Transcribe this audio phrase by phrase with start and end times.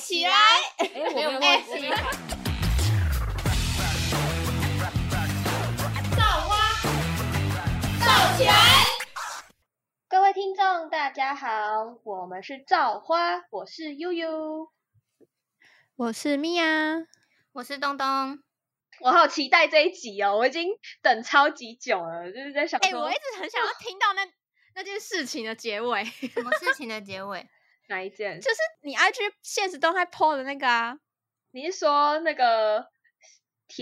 [0.00, 0.32] 起来！
[0.78, 1.90] 哎，我没有忘记。
[6.16, 6.72] 造花，
[8.00, 8.54] 造起来！
[10.08, 14.70] 各位听众，大家好，我们是造花，我是悠悠，
[15.96, 16.64] 我是米娅，
[17.52, 18.42] 我是东东。
[19.00, 20.70] 我好期待这一集哦，我已经
[21.02, 24.26] 等超级久了，就是在想，哎，我一直很想要听到那
[24.74, 26.04] 那件事情的结尾。
[26.04, 27.46] 什么事情的结尾？
[27.90, 28.40] 哪一件？
[28.40, 30.96] 就是你 IG 现实动态 po 的那个啊？
[31.50, 32.86] 你是说那个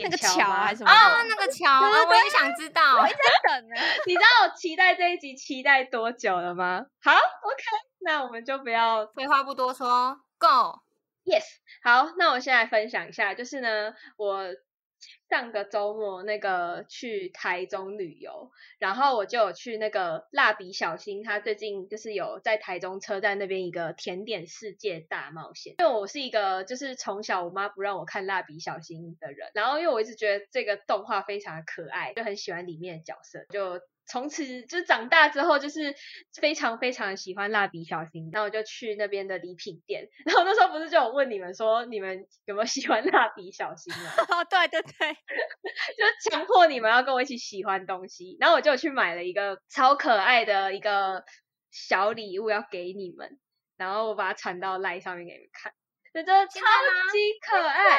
[0.02, 0.90] 那个桥还是什么？
[0.90, 3.76] 哦，那个桥，我也想知道，我一直在等呢。
[4.06, 6.86] 你知道我期待这一集期待多久了吗？
[7.02, 7.62] 好，OK，
[8.00, 11.44] 那我们就不要废话不多说，Go，Yes，
[11.82, 14.48] 好，那我现在分享一下，就是呢，我。
[15.28, 25.74] 上个周末那个去台中旅游，然后我就有去那个蜡笔小新，他最近就是有在台中车站那边一个甜点世界大冒险。
[25.78, 33.80] 因为我是一个就是从小我妈不让我看蜡笔小新的人，然后因为我一直觉得这个动画非常可爱，就很喜欢里面的角色，就。
[34.08, 35.94] 从此就长大之后，就是
[36.40, 44.10] 非常非常喜欢蜡笔小新，然后我就去那边的礼品店， 然后那时候不是就有问你们说，你们有没有喜欢蜡笔小新吗？
[44.34, 45.12] 哦，对对对，
[45.94, 51.24] 就强迫你们要跟我一起喜欢东西，然后我就去买了一个超可爱的一个
[51.70, 53.38] 小礼物要给你们，
[53.76, 55.72] 然后我把它传到赖上面给你们看，
[56.12, 56.60] 真的超
[57.12, 57.98] 级可爱。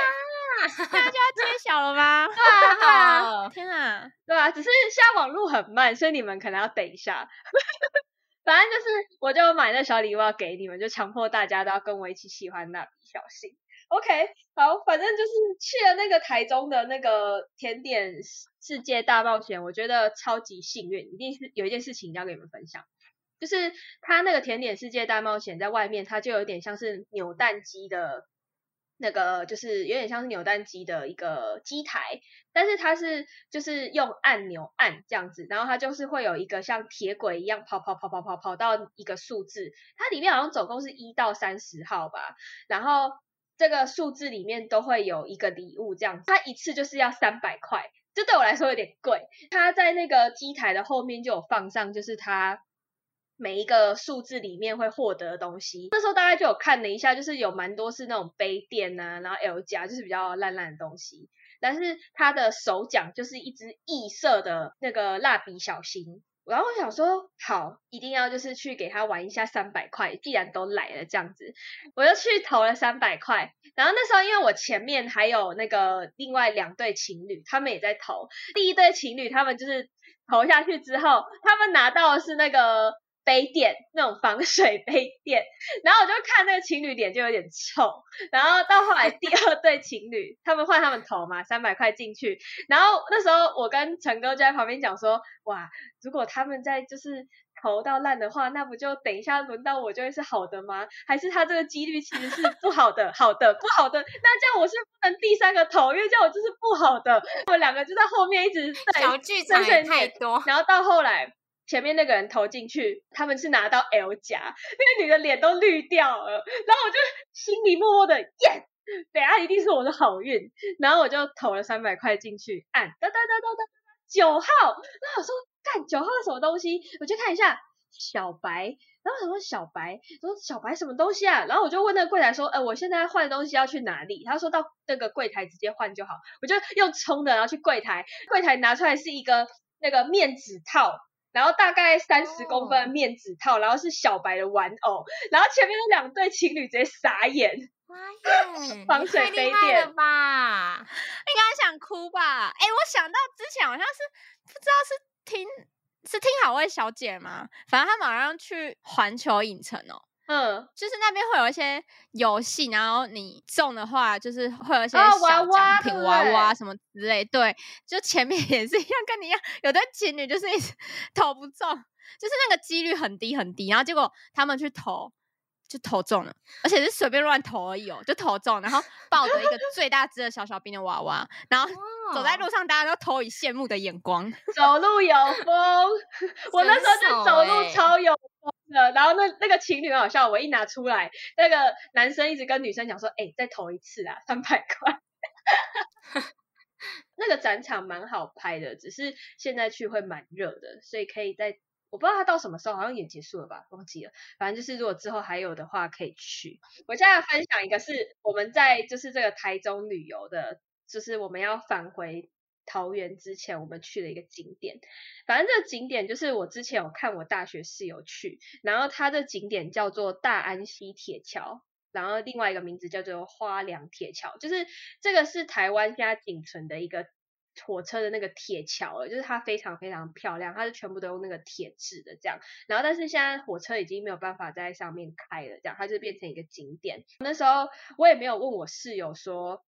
[0.67, 2.27] 现在就要揭晓了吗？
[3.53, 7.29] 天啊，对啊，只是现在网络很慢，所以你们可能要等一下。
[8.43, 8.89] 反正就是，
[9.21, 13.51] 我就买那小礼物要给你们，就强迫大家都要跟我一起喜欢蜡笔小新。
[13.89, 18.15] OK，好，反正就是去了那个台中的那个甜点
[18.61, 21.07] 世界大冒险，我觉得超级幸运。
[21.13, 22.83] 一定是有一件事情要跟你们分享，
[23.39, 28.25] 就是它那个甜点世界大冒险在外面，它就有点像是扭蛋机的。
[29.01, 32.19] 那个就是有点像是扭蛋机的一个机台，
[32.51, 42.35] 但是它是就是用按钮按这样子，然后它就是会有一个像铁轨一样跑跑跑跑跑跑到一个数字，它里面好像总共是一到三十号吧，
[42.67, 43.13] 然后
[43.57, 49.21] 这个数字里面都会有一个礼物这样子，它一次就是要三百块，这对我来说有点贵。
[49.49, 52.61] 它在那个机台的后面就有放上，就是它。
[53.41, 61.29] 每一个数字里面会获得的东西，那时候大概就有看了一下，就是有蛮多是那种杯垫呐，然后 L 夹就是比较烂烂的东西，
[61.61, 71.53] 但是他的首奖就是一只异色的那个蜡笔小新，然后我想说好，一定要就是去给他玩一下三百块，既然都来了这样子，
[71.95, 79.89] 我就去投了三百块，然后那时候因为我前面还有那个另外两对情侣，他们也在投，第一对情侣他们就是
[80.29, 82.93] 投下去之后，他们拿到的是那个。
[83.29, 85.45] 杯垫那种防水杯垫，
[85.83, 95.69] 然后我就看那个情侣脸就有点臭，然后到后来第二对情侣，他们换他们投嘛，三百块进去，然后那时候我跟陈哥就在旁边讲说，哇，
[96.01, 97.27] 如果他们在就是
[97.61, 100.87] 投到烂的话，那不就等一下轮到我就会是好的吗？
[101.05, 111.31] 还是他这个几率其实是不好的，好的，不好的，那这样我是不能第三个投，因为这样我就是不好的，我们两个就在后面一直在小剧场太多，然后到后来。
[111.69, 114.55] 前面那个人投进去，他们是拿到 L 加，
[114.97, 116.97] 那个女的脸都绿掉了，然后我就
[117.31, 118.67] 心里默默的耶，
[119.13, 123.63] 等下一定是我的好运，然后我就投了三百块进去，按哒哒哒哒哒
[124.09, 126.81] 九号，然后我说干九号是什么东西？
[127.01, 131.45] 我就看一下小白，然后什么小白，说小白什么东西啊？
[131.45, 134.23] 然后我就问那个柜台说，呃，我现在换东西要去哪里？
[134.25, 139.47] 他说到那个柜台直接换就好，我就用冲的，然后去柜台，柜台拿出来是一个
[139.79, 140.97] 那个面纸套。
[141.31, 152.47] 然后大概三十公分的面纸套，然后是小白的玩偶，然后前面那两对情侣直接傻眼，妈耶，防水杯垫吧，应该想哭吧？
[152.47, 153.99] 哎，我想到之前好像是
[154.45, 155.47] 不知道是听
[156.09, 157.47] 是听好味小姐吗？
[157.67, 160.08] 反正他马上去环球影城哦。
[160.31, 167.25] 嗯，就是那边会有一些游戏，然后你中的话，就是会有一些小奖品、娃娃什么之类。
[167.25, 167.55] 对，
[167.87, 170.71] 就前面也是一样，跟你一样，有的情侣就是一直
[171.15, 171.67] 投不中，
[172.19, 175.11] 就是那个几率很低很低，然后结果他们去投，
[175.67, 176.31] 就投中了，
[176.63, 181.67] 而且是随便乱投而已哦，就投中，然后抱着一个最大只的小小兵的娃娃，然后
[182.13, 185.89] 走在路上，大家都投以羡慕的眼光，走路有风，
[186.53, 188.13] 我那时候就走路超有。
[188.93, 191.55] 然后那那个情侣很好笑，我一拿出来，那个
[191.93, 194.99] 男生一直跟女生讲说：“哎，再投一次啊，三百块。
[197.17, 201.57] ”那个展场蛮好拍的，只是现在去会蛮热的，所以可以在
[201.89, 204.11] 我不知道它到什么时候，好像也结束了吧，忘记了。
[204.37, 206.59] 反正就是如果之后还有的话，可以去。
[206.87, 212.29] 我现在分享一个是我们在就是这个台中旅游的，就是我们要返回
[212.69, 214.79] 桃园之前，我们去了一个景点。
[215.27, 224.65] 反正这个景点就是我之前有看我大学室友去，然后它的景点叫做大安溪铁桥，然后另外一个名字叫做花梁铁桥，就是
[225.01, 227.07] 这个是台湾现在仅存的一个。
[227.65, 232.39] 火车的那个铁桥了，就是它非常非常漂亮，它是全部都用那个铁制的这样。
[232.67, 237.03] 然后，但是现在火车已经没有办法在上面开了，这样它就变成一个景点。
[237.19, 237.67] 那时候
[237.97, 239.65] 我也没有问我室友说。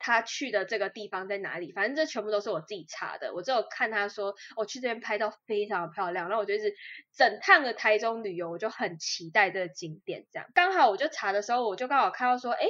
[0.00, 1.70] 他去的这个地方在哪里？
[1.70, 3.32] 反正这全部都是我自己查的。
[3.34, 6.28] 我只有看他说，我去这边拍照非常漂亮。
[6.28, 6.74] 然后我就是
[7.14, 10.26] 整趟的台中旅游，我就很期待这个景点。
[10.32, 12.66] 这样刚好我就查的时候，我就刚好看到说，哎，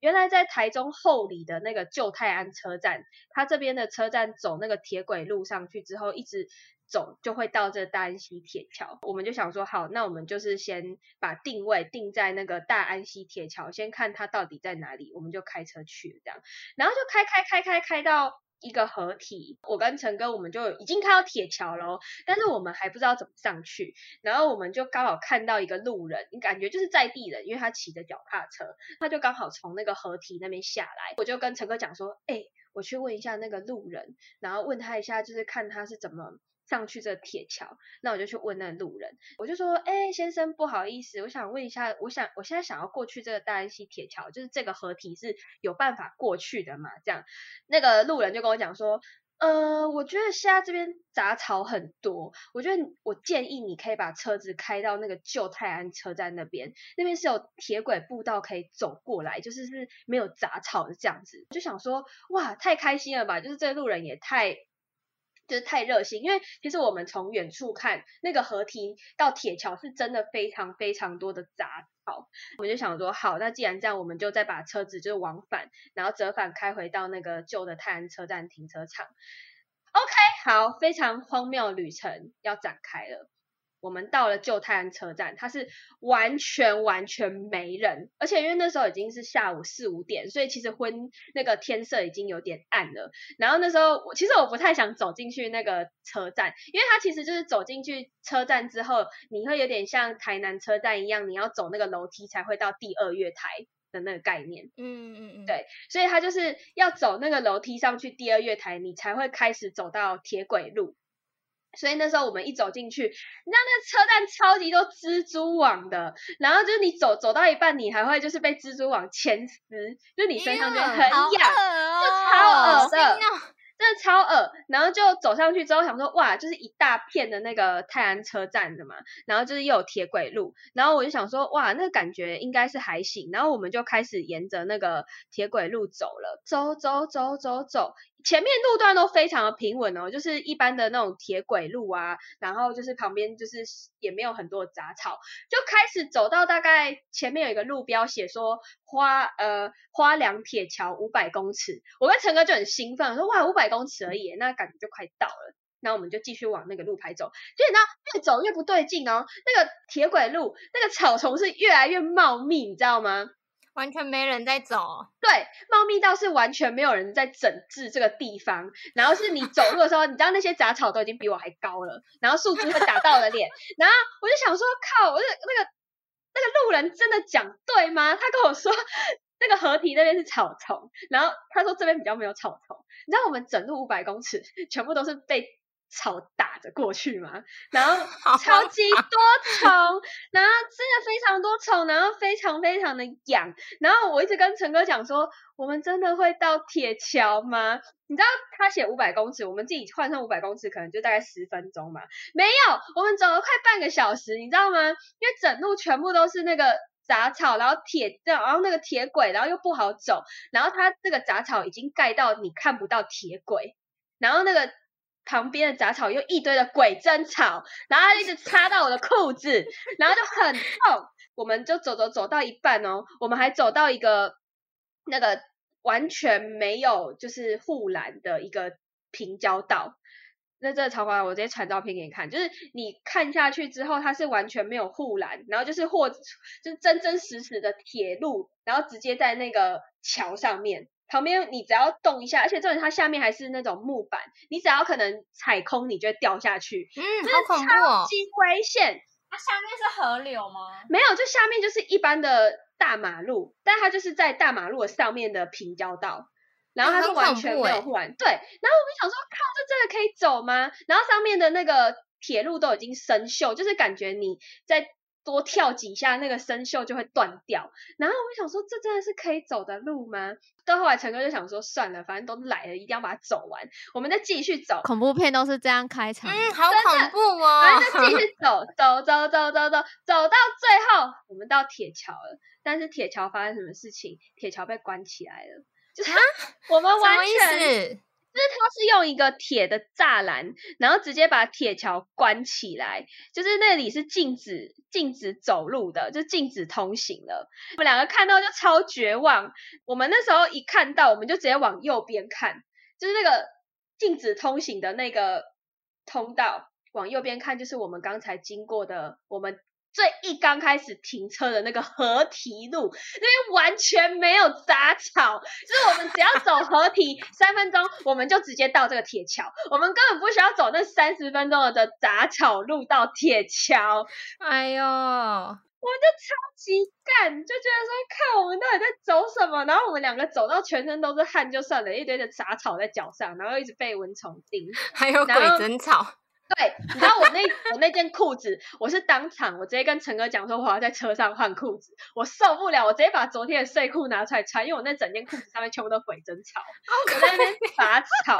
[0.00, 6.48] 原来在台中后里的那个旧泰安车站，它这边的车站走那个铁轨路上去之后，一直。
[6.86, 16.40] 走就会到这大安溪铁桥，我们就想说好，那我们就是先把定位定在那个大安溪铁桥，先看它到底在哪里，我们就开车去这样，
[16.76, 36.38] 然后就开开开开开到一个合体，我跟陈哥我们就已经看到铁桥了，但是我们还不知道怎么上去，然后我们就刚好看到一个路人，你感觉就是在地人，因为他骑着脚踏车，他就刚好从那个合体那边下来，我就跟陈哥讲说，哎，我去问一下那个路人，然后问他一下，就是看他是怎么。
[36.66, 46.88] 上去这铁桥，那我就去问那路人，我就说，哎，先生，不好意思，我想问一下，我想我现在想要过去这个大安溪铁桥，就是这个合体是有办法过去的嘛？
[47.04, 47.24] 这样，
[47.66, 49.00] 那个路人就跟我讲说，
[49.38, 61.44] 呃，我觉得现在这边杂草很多，我觉得我建议你可以把车子开到那个旧泰安车站那边，那边是有铁轨步道可以走过来，就是是没有杂草的这样子。
[61.50, 64.56] 就想说，哇，太开心了吧，就是这个路人也太。
[65.48, 72.28] 就是太热心，因为其实我们从远处看那个河堤到铁桥是真的非常非常多的杂草，
[72.58, 79.06] 我就想说好，那既然这样，我们就再把车子就是往返，然后折返开回到那个旧的泰安车站停车场。
[79.92, 80.12] OK，
[80.44, 83.28] 好，非常荒谬旅程要展开了。
[83.82, 85.68] 我们到了旧泰安车站，它是
[85.98, 93.10] 完全完全没人，而且因为那时候已经是下午四五点，所以其实昏那个天色已经有点暗了。
[93.38, 104.66] 然后那时候我其实我不太想走进去那个车站，因为它其实就是走进去车站之后，你会有点像台南车站一样，你要走那个楼梯才会到第二月台的那个概念。
[104.76, 110.94] 嗯嗯嗯，对，所以它就是要走那个楼梯上去第二月台，你才会开始走到铁轨路。
[111.78, 119.60] 所以那时候我们一走进去，你知道那个车站超级多蜘蛛网的，然后就是你走走到一半，你还会就是被蜘蛛网牵丝，
[120.16, 123.18] 就你身上就很痒，就超恶的。
[123.78, 128.94] 真的超恶，然后就走上去之后想说，哇，就是一大片的那个泰安车站的嘛，
[129.26, 137.94] 然后就是又有铁轨路，然后我就想说，哇，那感觉应该是还行，然后我们就开始沿着那个铁轨路走了，走走走走走。
[138.24, 143.64] 前面路段都非常的平稳哦，就是一般的那种铁轨路啊，然后就是旁边就是
[144.00, 145.18] 也没有很多杂草，
[145.50, 157.78] 就开始走到大概前面有一个路标写说花呃花梁铁桥五百公尺，我跟陈哥就很兴奋，说哇五百公尺而已，那感觉就快到了，那我们就继续往那个路牌走，结果呢
[158.14, 163.26] 越走越不对劲哦，那个铁轨路那个草丛是越来越茂密，你知道吗？
[163.74, 165.30] 完全没人在走，对，
[165.70, 173.48] 茂密到是完全没有人在整治这个地方，然后是你走路的时候，你知道那些杂草都已经比我还高了，然后树枝会打到我的脸，
[173.78, 174.66] 然后我就想说，
[174.98, 175.70] 靠，我就那个
[176.34, 178.14] 那个路人真的讲对吗？
[178.14, 178.72] 他跟我说
[179.40, 182.76] 那个河堤那边是草丛，然后他说这边比较没有草丛，
[183.06, 185.46] 你知道我们整路五百公尺全部都是被。
[185.94, 187.94] 草打着过去嘛，然后
[188.40, 188.98] 超级多
[189.58, 189.70] 虫，
[190.30, 197.78] 然后真的非常多虫，然后非常非常的痒，然后我一直跟陈哥讲说，我们真的会到铁桥吗？
[198.06, 202.00] 你知道他写五百公尺，我们自己换算五百公尺可能就大概十分钟嘛，
[202.32, 204.80] 没有，我们走了快半个小时，你知道吗？
[204.88, 206.74] 因为整路全部都是那个
[207.06, 213.76] 杂草，然后铁，然后那个铁轨，然后又不好走，然后它这个杂草已经盖到你看不到铁轨，
[214.18, 214.72] 然后那个。
[215.24, 219.64] 旁边的杂草又一堆的鬼针草，然后它一直插到我的裤子，
[219.98, 221.06] 然后就很痛。
[221.34, 224.34] 我们就走走走到一半哦，我们还走到一个
[225.06, 225.40] 那个
[225.80, 228.74] 完全没有就是护栏的一个
[229.10, 229.96] 平交道。
[230.58, 240.88] 那这个超夸我直接传照片给你看，就是你看下去之后，它是完全没有护栏，然后就是或就是真真实实的铁路，然后直接在那个桥上面。
[241.12, 246.88] 旁边你只要动一下，而且重点它下面还是那种木板，你只要可能踩空，你就会掉下去。
[246.96, 248.98] 嗯，好恐怖哦，极危险。
[249.28, 250.60] 它下面是河流吗？
[250.88, 256.28] 没有，就下面就是一般的大马路，但它就是在大马路的上面的平交道，
[256.72, 258.14] 然后它是完全没有护栏。
[258.16, 260.72] 对，然后我们想说，靠，这真的可以走吗？
[260.86, 264.86] 然后上面的那个铁路都已经生锈，就是感觉你在。
[265.24, 267.70] 多跳几下，那个生锈就会断掉。
[267.98, 270.32] 然后我想说，这真的是可以走的路吗？
[270.64, 273.62] 到后来陈哥就想说，算了，反正都来了，一定要把它走完。
[273.94, 274.80] 我们再继续走。
[274.84, 277.62] 恐怖片都是这样开场，嗯，好恐怖哦。
[277.62, 282.38] 反正继续走，走走走走走，走到最后，我们到铁桥了。
[282.62, 284.18] 但是铁桥发生什么事情？
[284.36, 285.64] 铁桥被关起来了。
[285.94, 286.10] 就是
[286.70, 288.00] 我们完全。
[288.32, 297.48] 就是它是用一个铁的栅栏，然后直接把铁桥关起来，就是那里是禁止禁止走路的，就禁止通行了。
[297.72, 299.52] 我们两个看到就超绝望。
[299.84, 302.62] 我们那时候一看到，我们就直接往右边看，
[302.98, 303.44] 就是那个
[303.98, 305.44] 禁止通行的那个
[306.06, 309.58] 通道，往右边看就是我们刚才经过的我们。
[309.92, 324.06] 最一刚开始停车的那个河堤路，那边完全没有杂草，就是我们只要走河堤 三分钟，我们就直接到这个铁桥，我们根本不需要走那三十分钟的杂草路到铁桥。
[324.38, 326.72] 哎呦，我就超级
[327.04, 329.64] 干，就觉得说，看我们到底在走什么？
[329.64, 336.14] 然后我们两个走到全身都是汗就算了，一堆的杂草在脚上，然后一直被蚊虫叮，还有鬼针草。
[336.56, 337.40] 对，你知道我那
[337.72, 346.60] 我那件裤子，我是当场我直接跟陈哥讲说，我要在车上换裤子，我受不了，我直接把昨天的睡裤拿出来穿，因为我那整件裤子上面全部都鬼针草，
[347.06, 348.38] 我在那边拔草，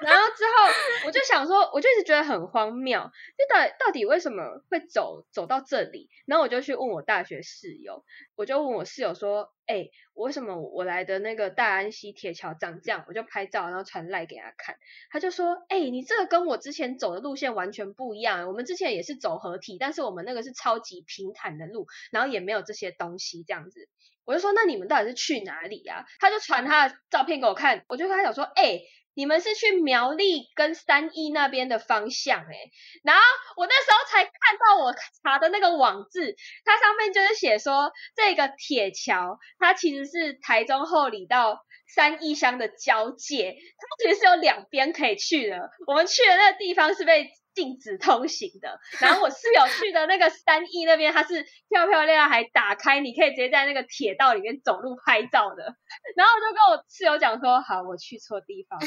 [0.00, 6.08] 然后之后我就想说，我就一直觉得很荒谬，就到到底为什么会走走到这里？
[6.26, 8.04] 然后我就去问我大学室友，
[8.36, 9.52] 我就问我室友说。
[9.68, 13.04] 哎，为什么我来的那个大安溪铁桥长这样？
[13.08, 14.76] 我就拍照，然后传赖给他看，
[15.10, 18.46] 他就说：“哎，你这个跟我之前走的路线完全不一样。
[18.46, 23.88] 我们之前也是走合体，但是我们那个是超级平坦的路，然后也没有这些东西这样子。”
[24.24, 28.82] 我就说：“那你们到底是去哪里啊？”他就传他的照片给我看，我就跟他讲说：“哎。”
[29.16, 32.70] 你们是去苗栗跟三义那边的方向哎，
[33.02, 33.22] 然后
[33.56, 45.70] 我那时候才看到我查的那个网字，它上面就是写说这个铁桥它其实是台中后里到三义乡的交界，它其实是有两边可以去的。
[45.86, 47.30] 我们去的那个地方是被。
[47.56, 55.74] 禁止通行的， 然后我室友去的那个三义那边，它是漂漂亮亮，还打开，你可以直接在那个铁道里面走路拍照的。
[56.14, 58.86] 然后我就跟我室友讲说：“好，我去错地方了，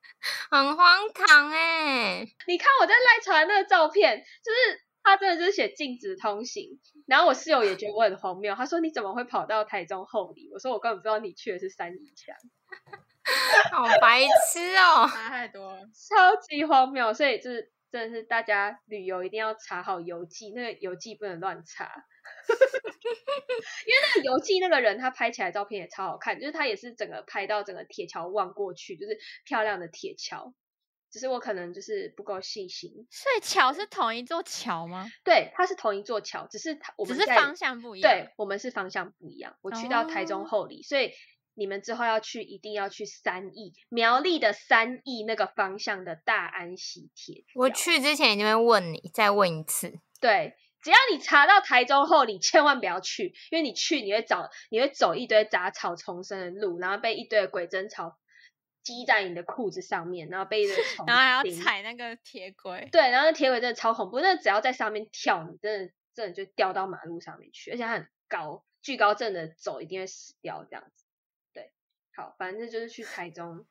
[0.50, 2.26] 很荒唐哎！
[2.46, 6.80] 你看我在赖传那个照片，就是他真的就是写禁止通行。
[7.06, 10.48] 然后我室友也觉得我很荒谬，他说：你怎么会跑到台中后里？
[10.54, 12.34] 我说：我根本不知道你去的是三义乡，
[13.72, 17.12] 好白痴哦，差太多，超级荒谬。
[17.12, 17.70] 所以就是。
[17.96, 22.04] 真的是大家旅游一定要查好游记，那个游记不能乱查，
[23.86, 30.52] 因为那个游记那个人他拍起来照片也超好看，就是他也是整个拍到整个铁桥望过去，就是漂亮的铁桥，
[31.10, 32.90] 只是我可能就是不够细心。
[33.10, 35.06] 所以桥是同一座桥吗？
[35.24, 38.12] 对，它是同一座桥，只是我们只是方向不一样。
[38.12, 39.56] 对，我们是方向不一样。
[39.62, 41.12] 我去到台中后里，所以。
[41.56, 47.44] 你们之后要去，一定要去三义苗栗的三义那个方向的大安溪铁。
[47.54, 49.98] 我去之前一定会问你，再问一次。
[50.20, 58.18] 对，只要你查到台中后，你千万不要去，因为你去你会找，你会走一堆杂草丛生的路，然后被一堆鬼针草
[58.82, 62.88] 积在你的裤子上面，然后被一堆 虫，然后还要踩那个铁轨。
[62.92, 71.05] 对，然后那铁轨真的超恐怖，那只要在上面跳，你真的真的就掉到马路上面去，而且它很高，巨高症的走一定会死掉这样子。
[72.16, 73.66] 好，反正就是去台中，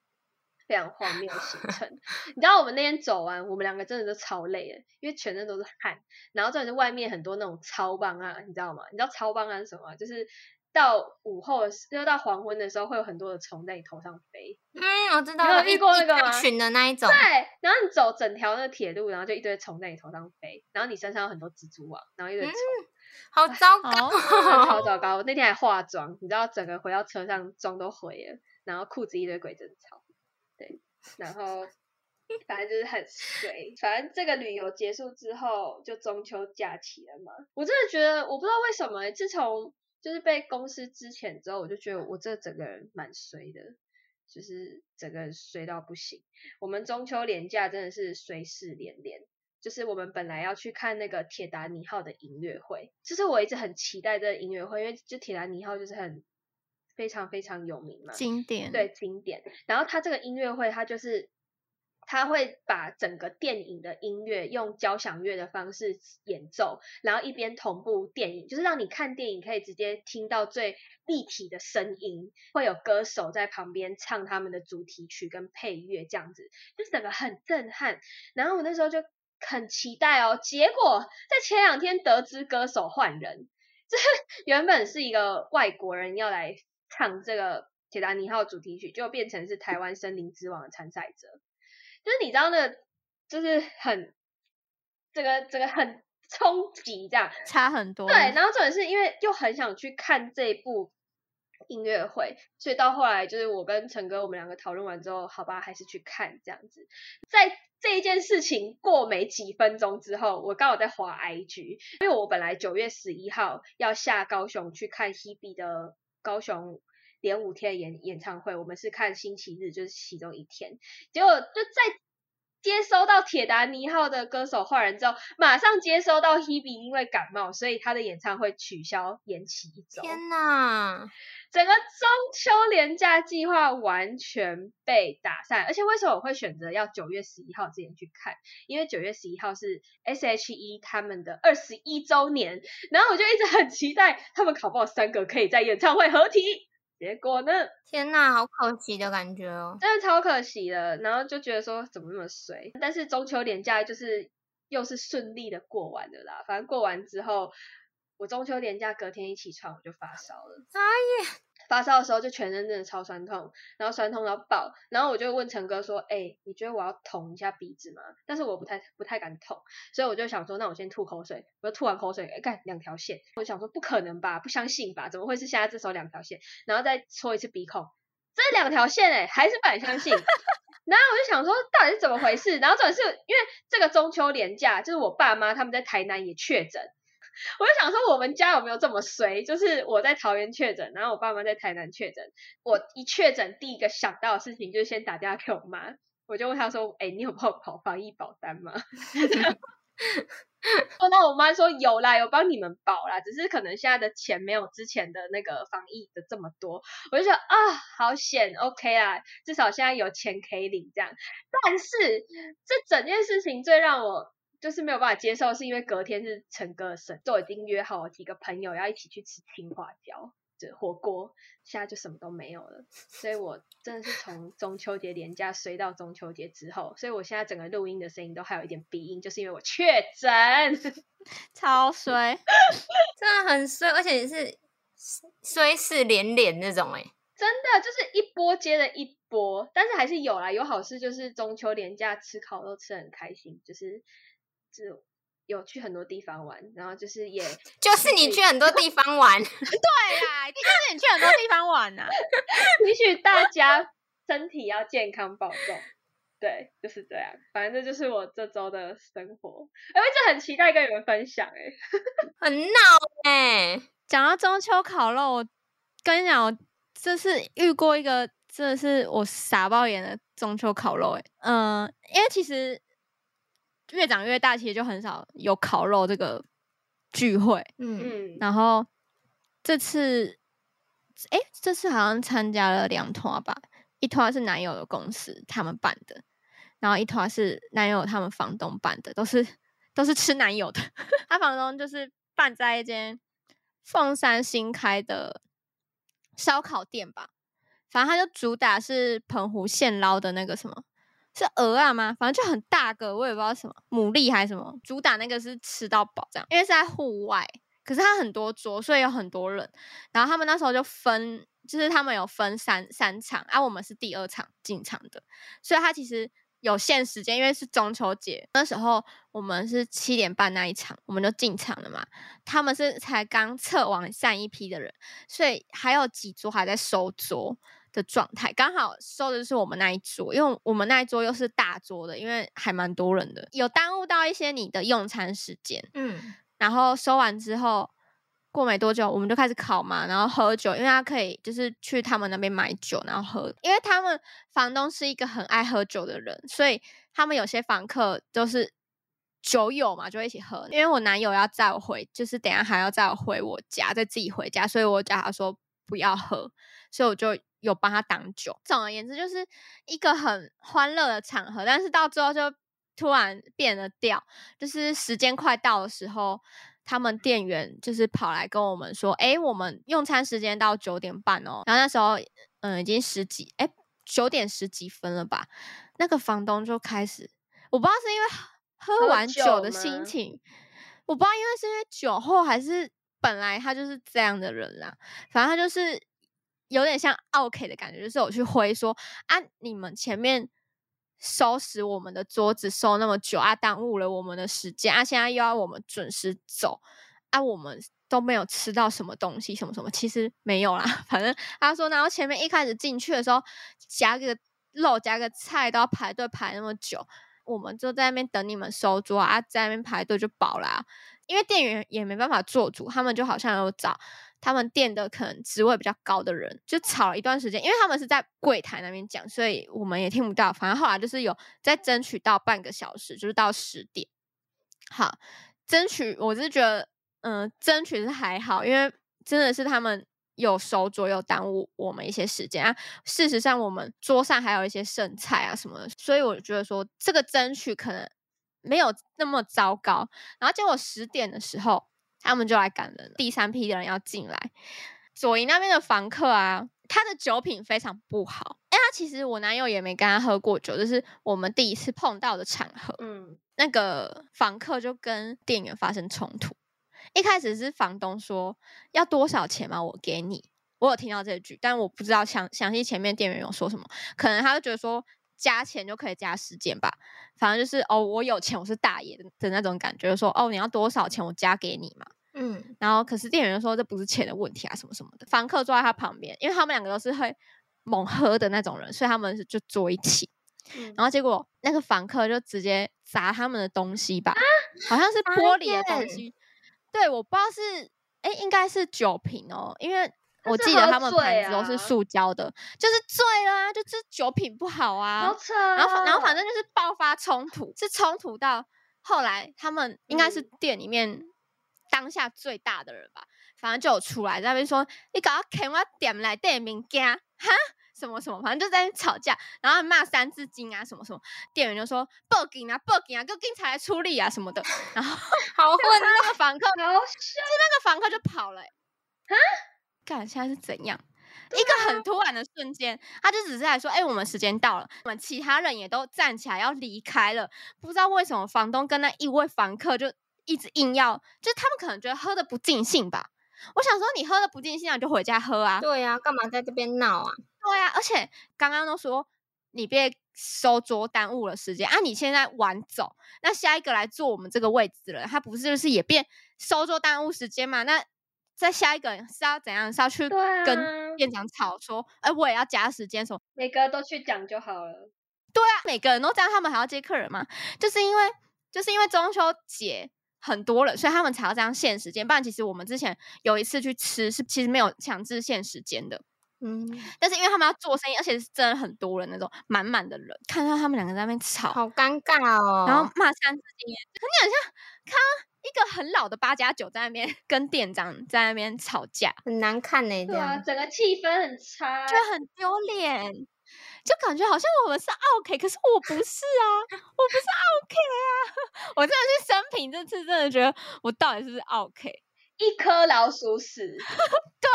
[0.68, 1.90] 非常荒谬的行程。
[2.36, 6.00] 你知道我们那天走完，我们两个真的都超累的，因为全身都是汗。
[6.32, 8.84] 然后这里是外面很多那种超棒啊，你知道吗？
[8.92, 9.96] 你知道超棒啊是什么？
[9.96, 10.28] 就是
[10.72, 14.60] 到午后，又到黄昏的时候，会有很多的虫在你头上飞。
[14.74, 15.64] 嗯，我知道。
[15.64, 16.32] 你有遇过那个吗？
[16.40, 17.10] 群的那一种。
[17.10, 17.16] 对，
[17.62, 22.54] 然后你走整条那铁路，然后就一堆虫在你头上飞，然后你身上有很多蜘蛛网，然后一堆虫。
[23.32, 24.10] 好糟糕，
[24.66, 25.18] 好糟糕！
[25.18, 30.04] 我那天还化妆，你知道，整个回到车上妆都毁了，然后裤子一堆鬼针草，
[30.58, 30.80] 对，
[31.18, 31.68] 然后
[32.48, 33.76] 反正就是很水。
[33.80, 37.32] 反正这个旅游结束之后，就中秋假期了嘛。
[37.54, 43.76] 我真的觉得，我不知道为什么，自从就是被公司支遣之后，我就觉得我这整个人蛮衰的，
[44.28, 46.24] 就是整个人衰到不行。
[46.60, 49.22] 我们中秋连假真的是衰事连连。
[49.66, 56.24] 就是我们本来要去看那个铁达尼号的音乐会，就是我一直很期待这个音乐会，因为就铁达尼号就是很
[56.96, 59.42] 非常非常有名嘛，经典对经典。
[59.66, 61.32] 然后它这个音乐会，它就是
[62.02, 78.00] 它会把整个电影的音乐用交响乐的方式演奏，然后一边同步电影，就是让你看电影可以直接听到最立体的声音，会有歌手在旁边唱他们的主题曲跟配乐，这样子就整个很震撼。
[78.36, 79.04] 然后我那时候就
[79.48, 83.48] 很期待哦，结果在前两天得知歌手换人，
[83.90, 83.98] 这
[84.46, 86.56] 原本是一个外国人要来。
[86.88, 91.28] 唱这个《铁达尼号》主题曲，就变成是台湾森林之王的参赛者，
[92.06, 92.78] 就是你知道那个，
[93.28, 94.16] 就是很
[95.12, 98.08] 这个这个很冲击，这样差很多。
[98.08, 100.94] 对，然后重点是因为又很想去看这部
[101.68, 106.88] 音乐会，所以到后来就是我跟陈哥我们两个讨论完之后，好吧，还是去看这样子。
[107.30, 115.96] 在这一件事情过没几分钟之后，我刚好在滑 IG，因为我本来九月十一号要下高雄去看 Hebe 的。
[116.26, 116.82] 高雄
[117.22, 120.80] 连五天演演唱会，我们是看星期日，就是其中一天。
[121.14, 122.00] 结果就在
[122.64, 130.02] 接收到铁达尼号的歌手换人之后，马上接收到 Hebe 因为感冒，所以他的演唱会取消延期一周。
[130.02, 131.08] 天哪！
[131.56, 135.64] 整个中秋连假计划完全被打散。
[135.64, 138.36] 而且为什么我会选择要九月十一号之前去看？
[138.68, 146.42] 因为九月十一号是 S.H.E 他们的二十一周年，然后我就一直很期待他们考不好三个可以在演唱会合体。
[147.00, 147.52] 结果呢？
[147.90, 150.98] 天呐，好可惜的感觉哦，真的超可惜的。
[150.98, 152.72] 然后就觉得说怎么那么衰？
[152.82, 154.30] 但是中秋连假就是
[154.68, 156.44] 又是顺利的过完的啦。
[156.46, 157.54] 反正过完之后，
[158.18, 160.66] 我中秋连假隔天一起床我就发烧了。
[160.74, 160.82] 哎
[161.24, 161.38] 呀！
[161.70, 169.58] 发烧的时候就全身真的超酸痛，然后酸痛到爆，然后我就问陈哥说：“哎，你觉得我要捅一下鼻子吗？”但是我不太不太敢捅，
[169.94, 171.46] 所以我就想说，那我先吐口水。
[171.62, 176.40] 我就吐完口水，哎，干两条线，我想说不可能吧，不相信吧，怎么会是现在这时候两条线？
[176.66, 177.88] 然后再搓一次鼻孔，
[178.36, 180.14] 这两条线哎，还是不敢相信。
[180.86, 182.60] 然后我就想说，到底是怎么回事？
[182.60, 186.84] 然后总是因为这个中秋连假，就是我爸妈他们在台南也确诊。
[187.60, 189.44] 我就想说，我们家有没有这么衰？
[189.44, 192.24] 就是我在桃园确诊，然后我爸妈在台南确诊。
[192.64, 195.94] 我一确诊，第一个想到的事情就是先打电话给我妈，
[196.28, 198.74] 我就问她说：“哎，你有帮我跑防疫保单吗？”
[201.12, 206.82] 那我妈说：“有啦，有帮你们保啦，只是可能现在的钱没有之前的那个防疫的这么多。”
[207.12, 207.48] 我就说：“啊，
[207.98, 211.12] 好险，OK 啊，至少现在有钱可以领这样。”
[211.64, 211.88] 但是
[212.66, 214.35] 这整件事情最让我。
[214.66, 222.84] 就是没有办法接受，是因为隔天是陈哥的生，都已经约好几个朋友要一起去吃青花椒这火锅，现在就什么都没有了。
[222.90, 229.86] 所以我真的是从中秋节连假睡到中秋节之后，所以我现在整个录音的声音都还有一点鼻音，就是因为我确
[230.18, 230.96] 诊，
[231.54, 232.36] 超衰，
[233.20, 234.58] 真的很衰，而且是
[235.44, 237.04] 衰事连连那种，哎，
[237.36, 244.02] 真的就是一波接着一波，但是还是有啦，有好事就是中秋连假吃烤肉吃很开心，就是。
[244.76, 244.92] 是
[245.46, 247.42] 有去很多地方玩，然后就是也
[247.80, 252.08] 就是你去很多地方玩， 对啦，一定是你去很多地方玩呐。
[252.86, 253.92] 允许大家
[254.28, 255.80] 身体要健康保重，
[256.40, 257.32] 对，就是这样。
[257.54, 261.72] 反正这就是我这周的生活，哎，我就很期待跟你们分享，哎，
[262.40, 262.70] 很闹
[263.24, 263.82] 哎。
[264.08, 265.48] 讲到中秋烤肉，我
[266.04, 266.58] 跟你讲，我
[267.00, 272.82] 这次遇过一个真的是我傻爆眼的中秋烤肉，哎，嗯，因为其实。
[273.92, 276.44] 越长越大，其实就很少有烤肉这个
[277.14, 277.64] 聚会。
[277.78, 278.86] 嗯，然后
[279.64, 280.40] 这次，
[281.30, 283.56] 哎，这次好像参加了两团吧，
[284.00, 286.24] 一团是男友的公司他们办的，
[286.80, 289.46] 然后一团是男友他们房东办的，都是
[289.94, 290.82] 都是吃男友的。
[291.30, 293.20] 他房东就是办在一间
[293.84, 295.42] 凤山新开的
[296.36, 297.30] 烧烤店吧，
[297.90, 300.84] 反正他就主打是澎湖现捞的那个什么。
[301.38, 302.16] 是鹅啊吗？
[302.18, 304.74] 反正就很大个，我也不知道什么牡蛎还是什么。
[304.84, 307.46] 主打那个是吃到饱这样，因为是在户外，
[307.84, 309.70] 可是它很多桌，所以有很多人。
[310.14, 315.22] 然后他们那时候就分，就是他们有分三三场，啊，我们是第二场进场的，
[315.62, 322.06] 所以它其实有限时间，因为是中秋节那时候，我们是七点半那一场，我们就进场了嘛。
[322.46, 324.94] 他们是才刚测完上一批的人，
[325.28, 327.58] 所以还有几桌还在收桌。
[327.96, 335.82] 的状态刚好收的是我们那一桌，因为我们那一桌又是大桌的，因为还蛮多人的，有耽误到一些你的用餐时间。
[335.94, 337.90] 嗯，然后收完之后，
[338.52, 344.20] 过没多久我们就开始烤嘛，然后喝酒，因为他可以就是去他们那边买酒，然后喝，因为他们
[344.52, 346.82] 房东是一个很爱喝酒的人，所以
[347.14, 348.74] 他们有些房客都是
[349.42, 350.68] 酒友嘛，就一起喝。
[350.70, 355.58] 因为我男友要载我回，就是等下还要载我回我家，再自己回家，所以我叫他说。
[355.86, 356.52] 不要喝，
[356.92, 358.60] 所以我就有帮他挡酒。
[358.64, 359.46] 总而言之，就是
[359.86, 362.42] 一个很欢乐的场合，但是到最后就
[362.96, 364.24] 突然变了调，
[364.58, 366.42] 就是时间快到的时候，
[366.84, 372.18] 他们店员就是跑来跟我们说：“哎，我们用餐时间到九点半哦。”然后那时候，
[372.62, 373.70] 嗯，已经十几，哎，
[374.06, 375.48] 九点十几分了吧？
[375.98, 377.30] 那个房东就开始，
[377.72, 378.28] 我不知道是因为
[378.78, 380.40] 喝完酒的心情，
[381.06, 382.92] 我不知道因为是因为酒后还是。
[383.26, 384.96] 本来他就是这样的人啦，
[385.32, 386.00] 反正他就是
[386.68, 390.48] 有点像 OK 的感觉，就是我去挥说啊，你们前面
[391.20, 396.80] 收拾我们的桌子收那么久啊，耽误了我们的时间啊，现在又要我们准时走
[397.32, 403.42] 啊，我们都没有吃到什么东西，什么什么，其实没有啦， 反正他说，然后前面一开始进去的时候
[403.88, 404.38] 夹个
[404.72, 407.08] 肉夹个菜都要排队排那么久，
[407.44, 410.86] 我们就在那边等你们收桌啊，在那边排队就饱啦。
[411.28, 414.00] 因为店员也没办法做主，他们就好像有找
[414.40, 417.64] 他们店的可能职位比较高的人，就吵了一段时间。
[417.64, 420.54] 因为他们是在柜台那边讲，所以我们也听不到。
[420.54, 424.08] 反正后来就是有在争取到半个小时，就是到十点。
[424.92, 425.18] 好，
[425.66, 426.88] 争取我是觉得，
[427.22, 432.76] 嗯，争取是还好，因为真的是他们有收桌，又耽误我们一些时间啊。
[433.04, 438.08] 事实上，我们桌上还有一些剩菜啊什么的，所以我觉得说这个争取可能。
[438.66, 441.86] 没有那么糟糕，然后结果十点的时候，
[442.22, 444.52] 他们就来赶人，第三批的人要进来。
[445.14, 448.58] 左营那边的房客啊，他的酒品非常不好。
[448.70, 452.94] 哎，他其实我男友也没跟他喝过酒，这是我们第一次碰到的场合。
[453.00, 456.56] 嗯，那个房客就跟店员发生冲突。
[457.14, 458.58] 一开始是房东说
[458.92, 460.44] 要多少钱嘛，我给你。
[460.80, 463.86] 我有听到这句，但我不知道详详细前面店员有说什么，
[464.18, 465.06] 可能他就觉得说。
[465.38, 466.92] 加钱就可以加时间吧，
[467.38, 472.06] 反正就是哦，我有钱，我是大爷的的那种感觉，说哦，你要多少钱，我加给你嘛。
[472.34, 475.26] 嗯，然后可是店员说这不是钱的问题啊，什么什么的。
[475.28, 477.36] 房客坐在他旁边，因为他们两个都是会
[477.84, 480.30] 猛喝的那种人，所以他们就坐一起。
[480.96, 484.34] 然后结果那个房客就直接砸他们的东西吧，
[484.90, 486.34] 好像是玻璃的东西。
[486.92, 487.90] 对，我不知道是
[488.22, 490.12] 哎，应该是酒瓶哦，因为。
[490.46, 495.28] 我记得他们盘子都是塑胶的，就是醉了啊，就是酒品不好啊。
[495.28, 495.54] 好扯。
[495.54, 498.66] 然后，然后反正就是爆发冲突，是冲突到
[499.02, 501.22] 后来他们应该是店里面
[501.90, 503.24] 当下最大的人吧，
[503.60, 507.50] 反正就有出来在那边说：“你搞要啃我点来店名家哈
[507.98, 511.20] 什么什么，反正就在那吵架，然后骂三字经啊什么什么。”
[511.54, 514.62] 店员就说：“报警啊，报警啊，叫警察来处理啊什么的。
[514.94, 515.16] ”然后
[515.56, 518.62] 好混，那个房客，就那个房客就跑了。
[518.62, 519.34] 啊？
[520.06, 521.00] 干，现在是怎样？
[521.52, 527.50] 一个很突然的瞬间，他就只是在说：“哎，我们时间到了。”我们其他人也都站起来要离开了。
[527.82, 530.12] 不知道为什么，房东跟那一位房客就
[530.46, 533.30] 一直硬要，就他们可能觉得喝的不尽兴吧。
[533.76, 535.82] 我想说，你喝的不尽兴，你就回家喝啊。
[535.82, 537.32] 对呀，干嘛在这边闹啊？
[537.64, 539.28] 对呀，而且刚刚都说
[539.72, 542.00] 你别收桌耽误了时间啊！
[542.02, 546.26] 你现在晚走，那下一个来坐我们这个位置了，他不是就是也变
[546.58, 547.84] 收桌耽误时间嘛？
[547.84, 548.04] 那。
[548.56, 549.92] 再下一个是要怎样？
[549.92, 553.40] 是要去跟店长吵说，哎，我也要加时间，什么？
[553.54, 555.10] 每个都去讲就好了。
[555.54, 557.46] 对啊，每个人都这样，他们还要接客人吗？
[557.80, 558.24] 就是因为
[558.72, 560.10] 就是因为中秋节
[560.42, 562.26] 很多人，所以他们才要这样限时间。
[562.26, 566.22] 不然其实我们之前有一次去吃，是其实没有强制限时间的。
[566.62, 566.88] 嗯，
[567.20, 572.86] 但是因为他们要做生意，而且是真的很多人那种满满的人，看到他们两个在那边吵，好尴尬哦。
[572.88, 573.96] 然后骂三字经，你
[574.42, 574.72] 很像
[575.06, 575.16] 看。
[575.66, 580.26] 一个很老的八加九在那边 跟店长在那边吵架，很难看呢。
[580.26, 583.34] 对啊，整个气氛很差，就很丢脸，
[584.04, 585.08] 就感觉好像我们是
[585.40, 587.46] OK，可是我不是啊，我不是
[587.82, 588.24] OK 啊。
[588.96, 592.12] 我真的是生平这次真的觉得我到底是不是 OK，
[592.58, 593.98] 一颗老鼠屎。
[594.62, 594.70] 对，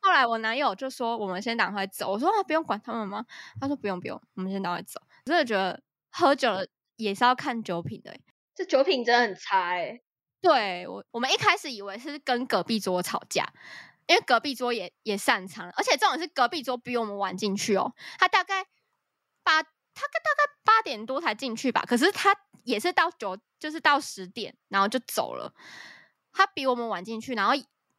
[0.00, 3.24] 后来我男友就说我们先赶快走，我说啊不用管他们吗？
[3.60, 5.00] 他说不用不用，我们先赶快走。
[5.24, 8.16] 真的觉得喝酒了也是要看酒品的，
[8.54, 10.00] 这酒品真的很差哎。
[10.42, 13.48] 对我，我们一开始以为是跟隔壁桌吵架，
[14.08, 17.94] 因为隔壁桌也也擅长，而且这种是隔壁桌比我们晚进去哦。
[18.18, 18.64] 他大概
[19.44, 25.54] 八，他大概八点多才进去吧，可是他也是到九，就是到十点，然后就走了。
[26.32, 27.52] 他比我们晚进去，然后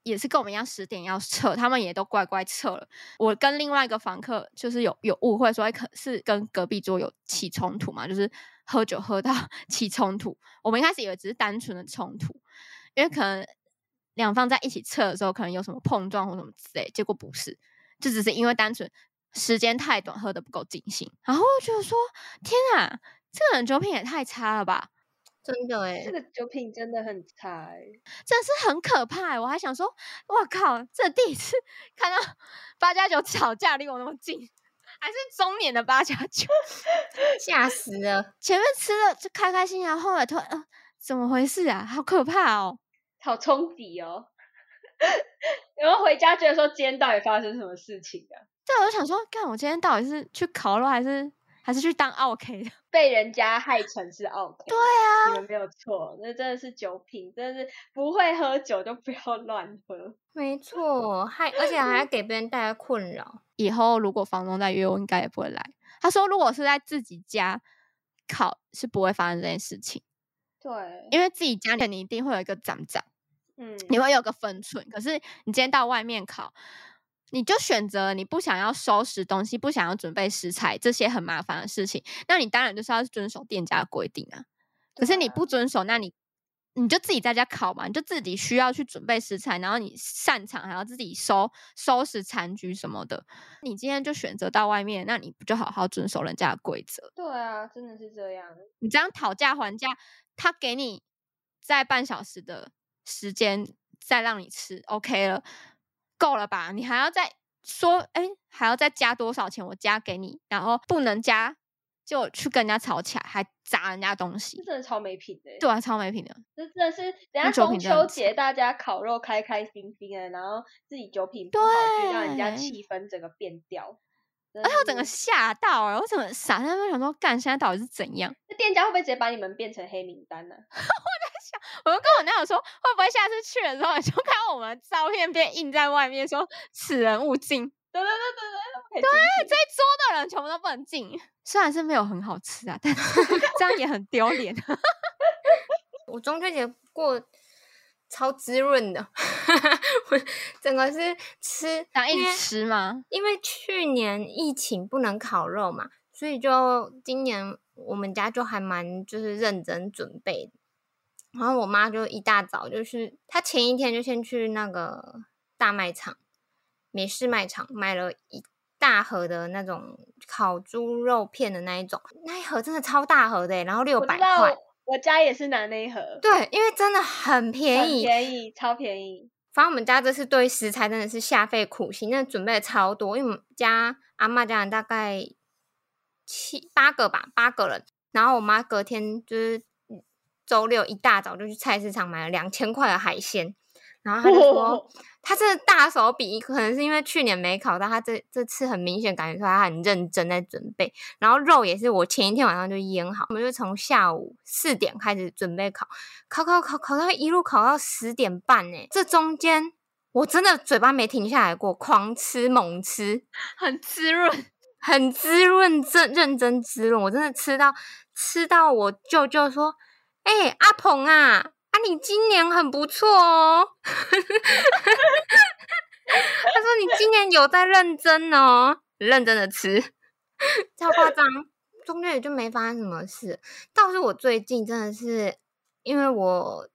[0.04, 2.86] 也是跟我们一样十点要撤，他们也都乖乖撤了。
[3.18, 8.30] 我跟另外一个房客就是有有误会，说可是跟隔壁桌有起冲突嘛，就是。
[8.66, 9.34] 喝酒喝到
[9.70, 12.40] 起冲突，我们一开始以为只是单纯的冲突，
[12.96, 13.46] 因为可能
[14.14, 17.58] 两方在一起测的时候，可能有什么碰撞或什么之类，结果不是，
[18.00, 18.90] 就只是因为单纯
[19.34, 21.12] 时间太短，喝的不够尽兴。
[21.24, 21.98] 然后我就说：
[22.44, 23.00] 天啊，
[23.32, 24.90] 这个人酒品也太差了吧！
[25.44, 27.68] 真的哎，这个酒品真的很差，
[28.26, 29.42] 真的是很可怕。
[29.42, 29.94] 我还想说，
[30.28, 31.58] 我靠，这第一次
[31.98, 32.18] 看到
[32.80, 34.50] 八加九吵架离我那么近，
[35.00, 36.48] 还是中年的八加九，
[37.46, 38.34] 吓死了。
[38.40, 40.64] 前面吃了就开开心心，后来突然，呃，
[41.00, 41.86] 怎么回事啊？
[41.86, 42.80] 好可怕哦，
[43.20, 44.28] 好冲击哦。
[45.82, 48.36] 然后回家觉得说，今天到底发生什么事情啊？
[48.66, 51.32] 对，我想说，看我今天到底是去烤肉还是？
[51.66, 54.66] 还是去当 OK 的，被人家害成是 OK。
[54.68, 60.14] 对啊，你们没有错，那真的是酒品，真的是不会喝酒就不要乱喝。
[60.32, 63.42] 没错，还而且还给别人带来困扰。
[63.56, 65.72] 以后如果房东再约我，应该也不会来。
[66.00, 67.64] 他说，如果是在自己家
[68.28, 70.04] 烤，是不会发生这件事情。
[70.62, 70.72] 对，
[71.10, 73.04] 因为自己家里你一定会有一个长长，
[73.58, 74.88] 嗯，你会有个分寸。
[74.92, 75.14] 可是
[75.46, 76.54] 你今天到外面烤。
[77.34, 84.46] 你就选择你不想要收拾东西，不想要准备食材这些很麻烦的事情，那你当然就是要遵守店家的规定啊。
[84.94, 86.14] 可是你不遵守，那你
[86.76, 93.26] 你就自己在家烤嘛，你就自己需要去准备食材，然后你擅长还要自己收收拾残局什么的。
[93.64, 97.12] 你今天就选择到外面，那你不就好好遵守人家的规则？
[97.16, 98.46] 对啊，真的是这样。
[98.78, 99.88] 你这样讨价还价，
[100.36, 101.02] 他给你
[101.60, 102.70] 在半小时的
[103.06, 103.68] 时间
[104.00, 105.44] 再让你吃，OK 了。
[106.24, 106.72] 够了吧？
[106.72, 107.30] 你还要再
[107.64, 109.66] 说，哎，还要再加多少钱？
[109.66, 111.58] 我加给你，然后不能加
[112.06, 115.52] 就去跟人家吵起来，还砸人家东西，真的超没品的。
[115.60, 116.34] 对啊，超没品的。
[116.56, 121.66] 这真的是，人家中秋节大家烤肉开开心心的，然后自己酒品不好，
[122.02, 124.00] 就让人家气氛整个变掉。
[124.56, 126.00] 而且我整个吓到了！
[126.00, 128.32] 我怎么傻他们想说，干现在到底是怎样？
[128.48, 130.56] 那店家会不会直接把你们变成黑名单呢？
[131.54, 137.72] 想，我就跟我男友说，会不会下次去的时候就看到我们照片被印在外面，说此人勿进。
[137.92, 138.16] 对对对
[138.92, 139.10] 对对，对
[139.48, 141.20] 这一桌的人全部都不能进。
[141.44, 143.24] 虽然是没有很好吃啊，但是
[143.60, 144.56] 这样也很丢脸。
[146.08, 147.22] 我中秋节过。
[148.10, 149.08] 超滋润的，
[150.12, 150.22] 我
[150.62, 153.04] 整个是吃，想一直吃吗？
[153.10, 160.52] 因为去年疫情不能烤肉嘛，所以就今年我们家就还蛮就是认真准备。
[161.34, 165.22] 然后我妈就一大早就是，她前一天就先去那个
[165.58, 166.18] 大卖场、
[166.92, 168.44] 美式卖场买了一
[168.78, 174.56] 大盒的那种烤猪肉片的那一种，那一盒真的超大盒的，然后六百块。
[174.86, 179.30] 我家也是拿那一盒，对，因为真的很便宜，便宜，超便宜。
[179.54, 185.24] 反正我们家这次对食材真的是下费苦心，那准备了超多，因为我们家阿妈家人大概
[186.26, 187.86] 七八个吧，八个人。
[188.12, 189.64] 然后我妈隔天就是
[190.46, 193.56] 周六一大早就去菜市场买了两千块的海鲜。
[194.02, 194.90] 然后他就说，
[195.24, 200.94] 他真的大手笔，可能是因为去年没考到，他这这次很明显感觉出来他很认真在准备。
[201.20, 205.88] 然后肉也是我前一天晚上就腌好，我们就从下午四点开始准备烤，
[206.28, 208.88] 烤烤烤烤到一路烤到十点半呢。
[208.92, 209.72] 这中间
[210.12, 213.24] 我真的嘴巴没停下来过，狂吃猛吃，
[213.56, 214.46] 很滋润，
[214.82, 217.02] 很滋润，真认真滋润。
[217.04, 217.74] 我真的吃到
[218.14, 219.76] 吃到我舅舅说
[220.24, 223.68] ：“哎，阿鹏啊。”啊，你今年很不错哦。
[223.82, 223.92] 他
[226.62, 229.82] 说你今年有在认真哦，认真的吃，
[230.78, 231.26] 超夸张。
[231.84, 233.42] 中间也就没发生什么事。
[233.74, 235.36] 倒是我最近真的是，
[235.82, 236.70] 因为我，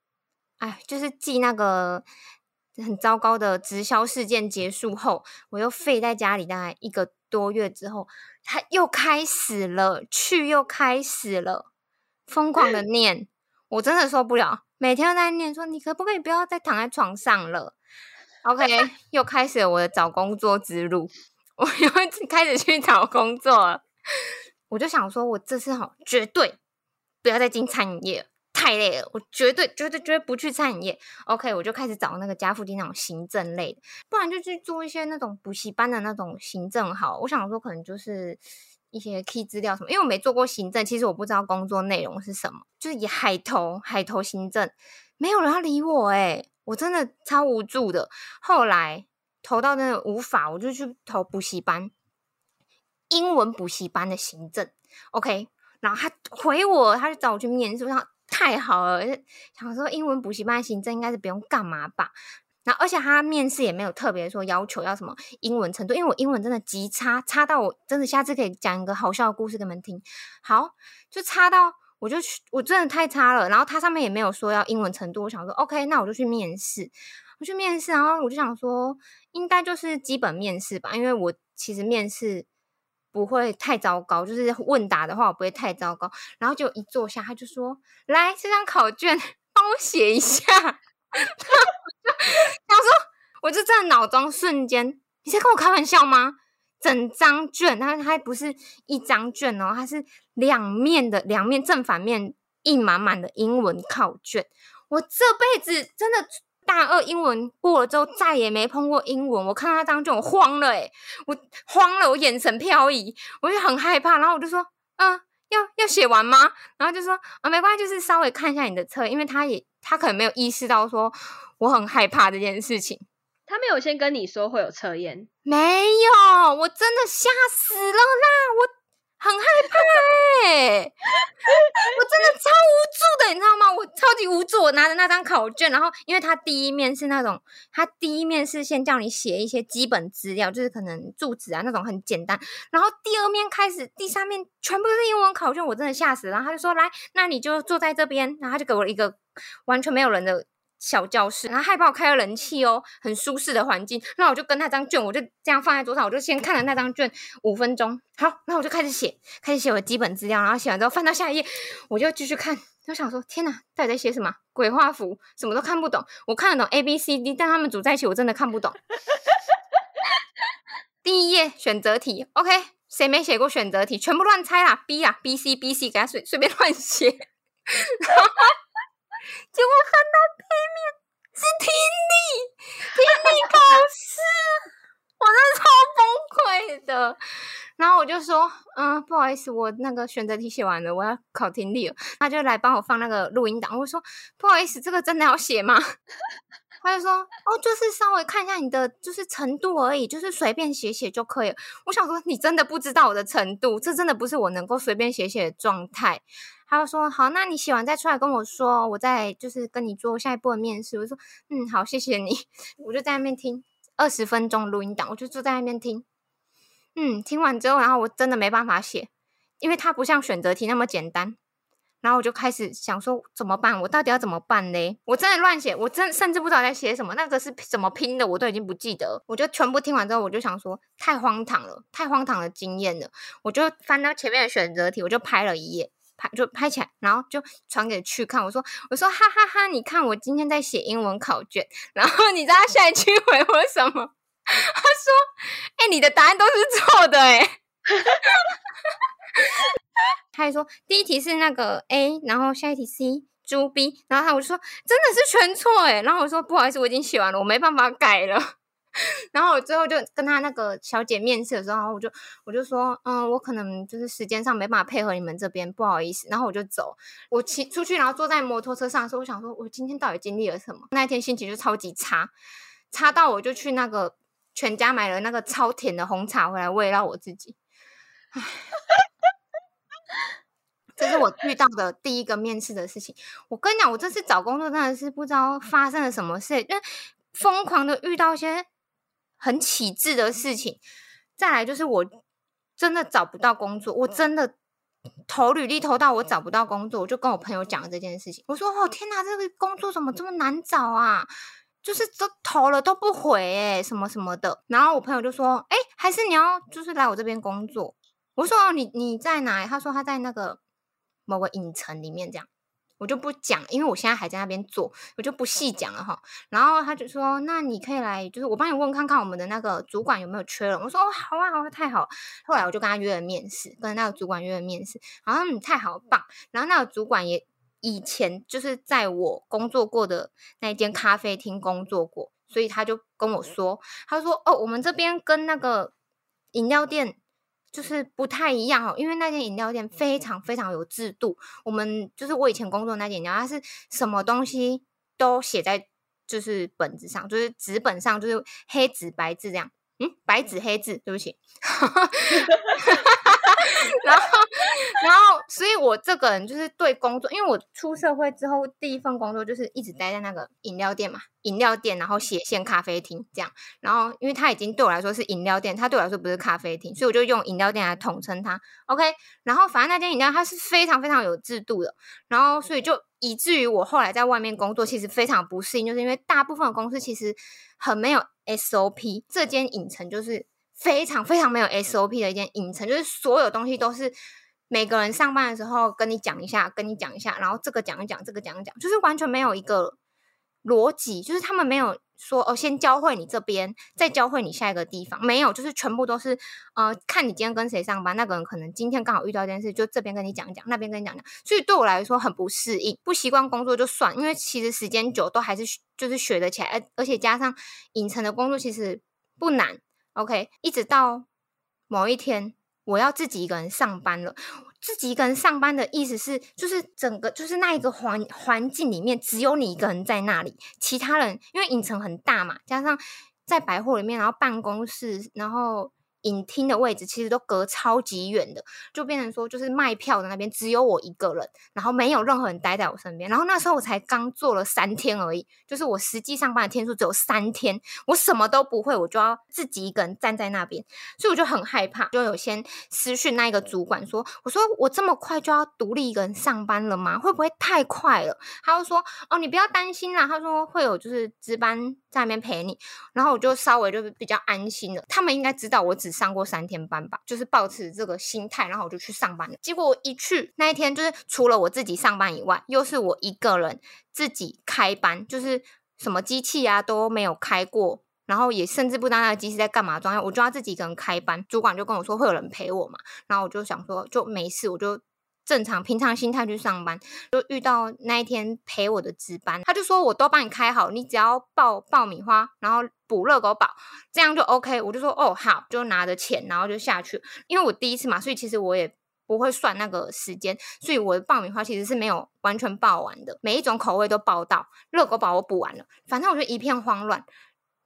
[0.59, 2.03] 哎，就是记那个
[2.85, 8.09] 很糟糕的直销事件结束后，我又废在家里大概一个多月之后，
[8.43, 11.71] 他又开始了，去又开始了，
[12.27, 13.29] 疯狂的念，
[13.69, 14.65] 我真的受不了。
[14.79, 17.75] 每天都在念说，你可不可以不要再躺在床上了
[18.45, 18.65] ？OK，
[19.11, 21.11] 又开始了我的找工作之路，
[21.57, 21.91] 我又
[22.29, 23.83] 开始去找工作了。
[24.69, 26.59] 我就想说，我这次哈绝对
[27.23, 29.11] 不要再进餐饮业，太累了。
[29.13, 30.99] 我绝对绝对绝对不去餐饮业。
[31.27, 36.95] OK，我就开始找那个家附近那种行政类的，不然就去做一些那种补习班的那种行政。
[36.95, 38.39] 好，我想说可能就是。
[38.91, 44.71] 一些 key 资料什么，因为我没做过行政，其实我不知道工作内容是什么，就是以海投海投行政，
[45.17, 48.09] 没有人要理我诶我真的超无助的。
[48.41, 49.07] 后来
[49.43, 51.91] 投到那个无法，我就去投补习班，
[53.09, 54.71] 英文补习班的行政
[55.13, 55.49] ，OK，
[55.81, 59.03] 然后他回我，他就找我去面试，我想太好了，
[59.59, 62.11] 想说英文补习班行政应该是不用干嘛吧。
[62.69, 70.03] 然后，而且他面试也没有特别说要求要什么英文程度，因为我英文真的极差，差到我真的下次可以讲一个好笑的故事给你们听。
[70.43, 70.73] 好，
[71.11, 73.49] 就差到我就去，我真的太差了。
[73.49, 76.91] 然后他上面也没有说要英文程度，我想说 OK，那我就去面试。
[77.41, 78.95] 我去面试，然后我就想说
[79.33, 82.45] 应该就是基本面试吧，因为我其实面试
[83.11, 86.11] 不会太糟糕，就是问答的话我不会太糟糕。
[86.39, 89.19] 然后就一坐下，他就说：“来，这张考卷
[89.55, 90.45] 帮我写一下。
[92.67, 92.85] ”他说，
[93.43, 96.35] 我就在脑中瞬间，你在跟我开玩笑吗？
[96.81, 98.55] 整张卷，它它不是
[98.87, 100.05] 一张卷哦，它是
[100.35, 104.47] 两面的，两面正反面印满满的英文考卷。
[104.89, 106.27] 我这辈子真的。
[106.69, 109.47] 大二英文过了之后，再也没碰过英文。
[109.47, 110.93] 我看到那张卷，我慌了诶
[111.27, 114.19] 我慌了，我眼神飘移，我就很害怕。
[114.19, 114.63] 然后我就说
[115.01, 121.11] ：“嗯，要要写完吗？”然后就说：“啊，没关系，就是稍微看一下你的册，因为他也他可能没有意识到说
[121.59, 122.99] 我很害怕这件事情。
[123.47, 128.29] 他没有先跟你说会有测验，没有，我真的吓死了啦！
[128.59, 128.79] 我。”
[129.21, 129.79] 很害怕
[130.47, 133.75] 哎，我真的超无助的，你知道吗？
[133.75, 137.43] 我超级无助，我拿着那张考卷，然后因为他第一面是那种，
[137.73, 142.39] 他第一面是先叫你写一些基本资料，就是可能住址啊那种很简单，
[142.71, 146.29] 然后第二面开始，第三面全部都是英文考卷，我真的吓死。
[146.29, 149.17] 然后他就说：“来，那你就坐在这边。”然后他就给我一个
[149.65, 150.47] 完全没有人的。
[150.79, 154.01] 小教室，然后还帮我开了冷气哦，很舒适的环境。
[154.17, 157.11] 那我就跟那张卷，我就这样放在桌上，我就先看了那张卷
[157.43, 158.01] 五分钟。
[158.17, 160.43] 好，那我就开始写，开始写我基本资料。
[160.43, 161.47] 然后写完之后，翻到下一页，
[161.89, 162.57] 我就继续看。
[162.87, 164.35] 就想说，天哪，到底在写什么？
[164.55, 166.03] 鬼画符，什么都看不懂。
[166.27, 168.73] 我看得懂 A B C D，但他们组在一起，我真的看不懂。
[171.03, 172.51] 第一页选择题，OK，
[172.89, 173.99] 谁没写过选择题？
[173.99, 177.11] 全部乱猜啦，B 啊，B C B C，给他随随便乱写。
[179.53, 180.79] 结果看到背面
[181.35, 181.67] 是听
[182.11, 182.13] 力，
[182.95, 184.21] 听力考试，
[185.19, 185.65] 我真的超
[185.97, 186.01] 崩
[186.35, 187.17] 溃的。
[187.77, 191.95] 然后我就说，嗯，不好意思，我那个选择题写完了，我要考听力了。
[192.19, 193.79] 他就来帮我放那个录音档。
[193.79, 194.03] 我说，
[194.37, 195.79] 不好意思，这个真的要写吗？
[196.83, 201.57] 他就说，哦，就是稍微看一下你的就是程度而已，就是随便写写就可以了。
[201.87, 206.21] 我想说，你真的不知道我的程度，这真的不是我能够随便写写的状态。
[206.69, 210.99] 他就说好，那你写完再出来跟我说，我再就是跟你做下一步的面试。
[210.99, 211.17] 我说
[211.49, 212.31] 嗯好，谢谢你。
[212.87, 213.65] 我就在那边听
[213.97, 216.05] 二十分钟录音档，我就坐在那边听。
[216.95, 219.09] 嗯，听完之后，然后我真的没办法写，
[219.61, 221.37] 因为它不像选择题那么简单。
[222.01, 223.81] 然后我就开始想说怎么办？
[223.83, 224.99] 我到底要怎么办嘞？
[225.05, 227.15] 我真的乱写，我真甚至不知道在写什么。
[227.15, 229.25] 那个是怎么拼的，我都已经不记得。
[229.27, 233.11] 我就全部听完之后，我就想说太荒唐了，太荒唐的经验了。
[233.43, 235.91] 我就翻到前面的选择题，我就拍了一页。
[236.19, 238.45] 拍就拍起来，然后就传给去看。
[238.45, 241.67] 我说我说哈哈哈，你看我今天在写英文考卷。
[241.95, 244.11] 然后你知道他下一句回我什么？
[244.45, 245.13] 他说
[245.77, 247.39] ：“哎，你的答案都是错的。”哎，
[250.33, 254.05] 他还说第一题是那个 A，然后下一题 C，猪 B。
[254.09, 256.03] 然后他我就说真的是全错哎。
[256.03, 258.58] 然后我说不好意思，我已经写完了，我没办法改了。
[259.33, 262.11] 然后我最后就跟他那个小姐面试的时候，我就
[262.45, 266.27] 我就说，嗯，我可能就是时间上没办法配合你们这边，不好意思。
[266.29, 266.97] 然后我就走，
[267.31, 270.89] 我骑出去，然后坐在摩托车上的时候，我想说，我今天到底经历了什么？
[270.91, 272.31] 那一天心情就超级差，
[272.91, 274.17] 差到我就去那个
[274.55, 277.55] 全家买了那个超甜的红茶回来慰劳我自己。
[280.97, 283.15] 这是我遇到的第一个面试的事情。
[283.49, 286.83] 我跟你讲，我这次找工作真的是不知道发生了什么事，因为
[287.33, 288.67] 疯狂的遇到一些。
[289.39, 290.79] 很启智的事情，
[291.37, 292.05] 再来就是我
[292.77, 294.57] 真的找不到工作，我真的
[295.27, 298.45] 投履历投到我找不到工作，我就跟我朋友讲了这件事情。
[298.49, 301.27] 我说：“哦天哪，这个工作怎么这么难找啊？
[301.81, 307.95] 就是都投了都不回，诶什么什么的。”然后我朋友就说：“哎，还是你要就是来我这边工作？”
[308.35, 310.61] 我说：“哦，你你在哪？”他说：“他在那个
[311.25, 312.47] 某个影城里面这样。”
[312.99, 316.21] 我就不讲，因为我现在还在那边做，我就不细讲了哈。
[316.51, 322.09] 然后他就说：“那你可以来，就是我帮你问看看我们的那个主管有没有缺人。”我说：“哦，好啊，好啊，太好。”
[322.45, 325.01] 后来我就跟他约了面试，跟那个主管约了面试。
[325.25, 326.23] 然后嗯，太好，棒。
[326.51, 327.47] 然后那个主管也
[327.81, 335.93] 以前就是在我工作过的那间咖啡厅工作过，所以他就跟我说：“他说哦，我们这边跟那个
[336.51, 337.17] 饮料店。”
[337.71, 341.37] 就是不太一样哦，因为那间饮料店非常非常有制度。
[341.65, 344.83] 我们就是我以前工作那间饮料，它是什么东西
[345.17, 345.87] 都写在
[346.27, 349.71] 就是本子上，就是纸本上，就是黑纸白字这样。
[349.99, 351.37] 嗯，白纸黑字，对不起。
[354.05, 354.27] 然后，
[355.05, 363.51] 然后，所以我这个人就是对工作，因为我出社会之后第一份工作就是一直待在那个饮料店嘛，饮料店，然后斜线咖啡厅这样。
[363.81, 368.61] 然后，因为它已经对我来说是饮料店，它对我来说不是咖啡厅，所以我就用饮料店来统称它。
[368.87, 369.05] OK。
[369.43, 371.95] 然后，反正那间饮料它是非常非常有制度的，
[372.29, 377.35] 然后所以就以至于我后来在外面工作其实非常不适应，就是因为大部分的公司其实
[377.79, 380.47] 很没有 SOP，这间影城就是。
[380.81, 384.13] 非常非常没有 SOP 的一间影城，就是所有东西都是
[384.69, 389.95] 每个人上班的时候跟你讲一下，跟你讲一下，然后这个讲一讲，这个讲一讲，就是完全没有一个
[390.63, 391.99] 逻辑，就是他们没有。
[392.21, 395.25] 说哦，先教会你这边，再教会你下一个地方。
[395.25, 396.37] 没有，就是全部都是
[396.75, 401.25] 呃，看你今天跟谁上班，那个人可能今天刚好遇到一件事，就这边跟你讲一讲，那边跟你讲讲。
[401.45, 405.63] 所以对我来说很不适应，不习惯工作就算，因为其实时间久都还是
[405.97, 407.55] 就是学得起来，而而且加上
[407.93, 409.01] 影城的工作其实
[409.39, 409.79] 不难。
[410.19, 411.27] OK，一直到
[411.87, 414.35] 某一天我要自己一个人上班了。
[414.81, 422.99] 自己一个人上班的意思是，就是整个就是那一个环环境里面只有你一个人在那里，其他人因为影城很大嘛，加上
[423.45, 425.93] 在百货里面，然后办公室，然后。
[426.23, 433.31] 影厅的位置其实都隔超级远的，就变成说，就是卖票的那边只有我一个人，然后没有任何人待在我身边。
[433.31, 440.85] 然后那时候我才刚做了三天而已，就是我实际上班的天数只有三天，我什么都不会，我就要自己一个人站在那边，
[441.19, 447.19] 所以我就很害怕，就有先私讯那一个主管说：“我说我这么快就要独立一个人上班了吗？
[447.19, 452.79] 会不会太快了？”他就说：“哦，你不要担心啦。”他说会有就是值班在那边陪你，
[453.15, 455.05] 然后我就稍微就是比较安心了。
[455.09, 456.09] 他们应该知道我只。
[456.19, 459.57] 上过三天班吧，就是抱持这个心态，然后我就去上班了。
[459.63, 463.79] 结果我一去那一天，就是除了我自己上班以外，又是我一个人
[464.13, 465.63] 自己开班，就是
[465.97, 471.45] 什么机器啊都没有开过，然后也甚至不知道那个机器在干嘛状态，我就要自己一个人开班。
[471.49, 472.99] 主管就跟我说会有人陪我嘛，
[473.29, 474.99] 然后我就想说就没事，我就。
[475.49, 477.01] 正常平常心态去上班，
[477.33, 483.67] 就遇到那一天陪我的值班，他就说我都帮你开好，你只要爆爆米花，然后补热狗堡，
[484.13, 484.83] 这样就 OK。
[484.83, 487.23] 我就说哦好，就拿着钱，然后就下去。
[487.47, 488.95] 因为我第一次嘛，所以其实我也
[489.27, 494.67] 不会算那个时间，所以我的爆米花其实是没有完全爆完的，每一种口味都爆到。
[494.91, 497.25] 热狗堡我补完了，反正我就一片慌乱，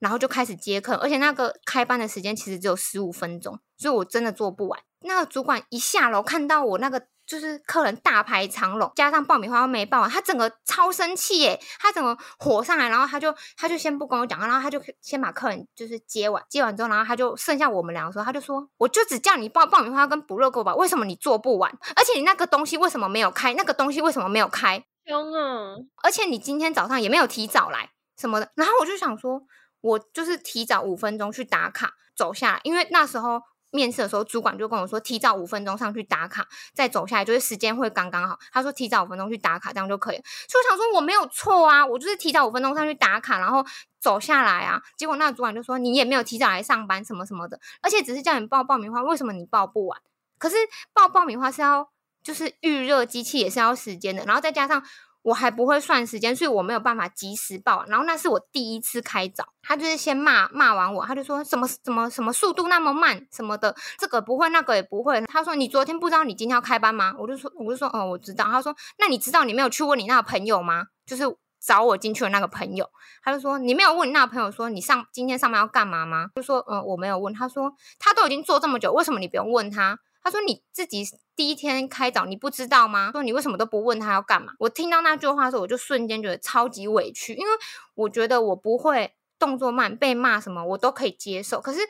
[0.00, 4.80] 然后就开始接客，而且那个开班的时间其实只有十五分钟，所以我真的做不完。
[5.02, 7.06] 那个主管一下楼看到我那个。
[7.32, 11.58] 就是客人大排长龙，加上爆米花没爆完，他整个超生气耶！
[11.80, 21.72] 他整个火上来，然后他就他就先不跟我讲，然后他就先把客人就是接完，接完之后，然后他就剩下我们两个时候，他就说：“我就只叫你爆爆米花跟不热狗吧，为什么你做不完？
[21.96, 23.54] 而且你那个东西为什么没有开？
[23.54, 24.84] 那个东西为什么没有开？
[25.06, 25.76] 凶啊！
[26.02, 29.40] 而且你今天早上也没有提早来什么的。”然后我就想说，
[29.80, 33.40] 我就是提早五分钟去打卡走下来，因为那时候。
[33.72, 38.38] 面试的时候，主管就跟我说，提早五分钟上去打卡，再走下来，就是时间会刚刚好。
[38.52, 40.16] 他说提早五分钟去打卡，这样就可以。
[40.16, 43.64] 所以我想说我没有错啊，我就是提早五分钟上去打卡，然后
[43.98, 44.80] 走下来啊。
[44.96, 50.00] 结果那个主管就说你也没有提早来上班，什么什么的，而且只是叫你报爆米花，为什么你报不完？
[50.38, 50.56] 可是
[50.92, 51.88] 报爆米花是要
[52.22, 54.84] 就是预热机器也是要时间的，然后再加上。
[55.22, 57.84] 我还不会算时间，所以我没有办法及时报。
[57.86, 65.20] 然后那是我第一次开早，他就是先骂骂完我，他就说什么什么什么速度那么慢什么的，这个不会那个也不会。
[65.22, 67.14] 他说你昨天不知道你今天要开班吗？
[67.18, 68.44] 我就说我就说哦我知道。
[68.46, 70.86] 他说那你知道你没有去问你那个朋友吗？
[71.06, 71.24] 就是
[71.64, 72.90] 找我进去的那个朋友。
[73.22, 76.30] 他就说你没有问你那个朋友说你上今天上班要干嘛吗？
[76.34, 77.32] 就说嗯我没有问。
[77.32, 79.98] 他说他都已经做这么久，为什么你不用问他？
[80.22, 81.04] 他说：“你自己
[81.34, 83.10] 第一天开早，你不知道吗？
[83.10, 87.52] 说你为什么都不问他要干嘛？”我听到那句话的时候，我就瞬间觉得超级委屈，因为
[87.94, 91.60] 我觉得我不会动作慢，被骂什么我都可以接受。
[91.60, 91.80] 可是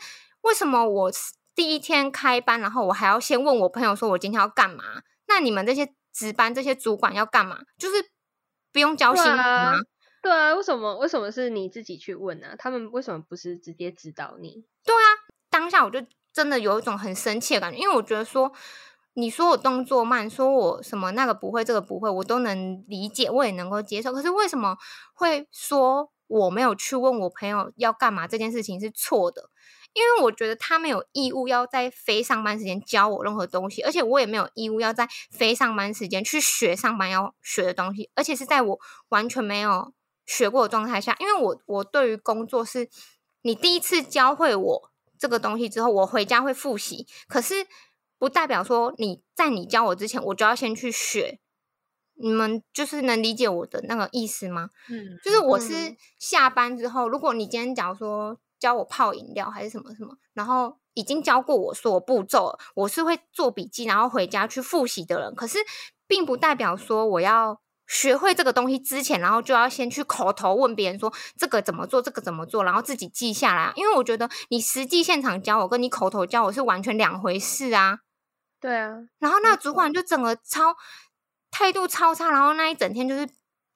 [0.40, 1.12] 为什么我
[1.54, 5.02] 第一天开班，然后我还要先问我朋友说我今天要干嘛？
[5.28, 7.60] 那你们这些值班这些主管要干嘛？
[7.76, 8.10] 就是
[8.72, 9.74] 不用交心吗？
[10.22, 12.54] 对啊，为什么为什么是你自己去问呢？
[12.58, 14.64] 他们为什么不是直接指导你？
[14.84, 15.08] 对啊，
[15.50, 16.00] 当下我就。
[16.32, 18.50] 真的有一种很生气的感觉，因为我觉得说，
[19.14, 24.12] 你说我动作慢，说我什么那个不会，这个不会，我都能理解，我也能够接受。
[24.12, 24.78] 可是为什么
[25.12, 29.50] 会说我没有去问我朋友要干嘛这件事情是错的？
[29.92, 38.80] 因为我觉得他没有义务要在非上班时间教我任何东西，而且我也没有义务要在非上班时间去学上班要学的东西，而且是在我
[39.10, 39.92] 完全没有
[40.24, 41.14] 学过的状态下。
[41.20, 42.88] 因为我我对于工作是
[43.42, 44.91] 你第一次教会我。
[45.22, 47.64] 这个东西之后，我回家会复习，可是
[48.18, 51.38] 不代表说你在你教我之前，我就要先去学。
[52.14, 54.70] 你们就是能理解我的那个意思吗？
[54.90, 65.32] 嗯，就是我是下班之后，如果你今天假如说教我泡饮料还是什么什么，然后已经教过我所有步骤，我是会做笔记，然后回家去复习的人。
[65.36, 65.60] 可是
[66.08, 67.61] 并不代表说我要。
[67.86, 73.72] 学会这个东西之前，然后就要先去口头问别人说这个怎么做，这个怎么做，然后自己记下来。
[73.76, 77.98] 因为我觉得你实际现场教我，跟你口头教我是完全两回事啊。
[78.60, 78.96] 对啊。
[79.18, 80.76] 然后那主管就整个超
[81.50, 83.26] 态度超差，然后那一整天就是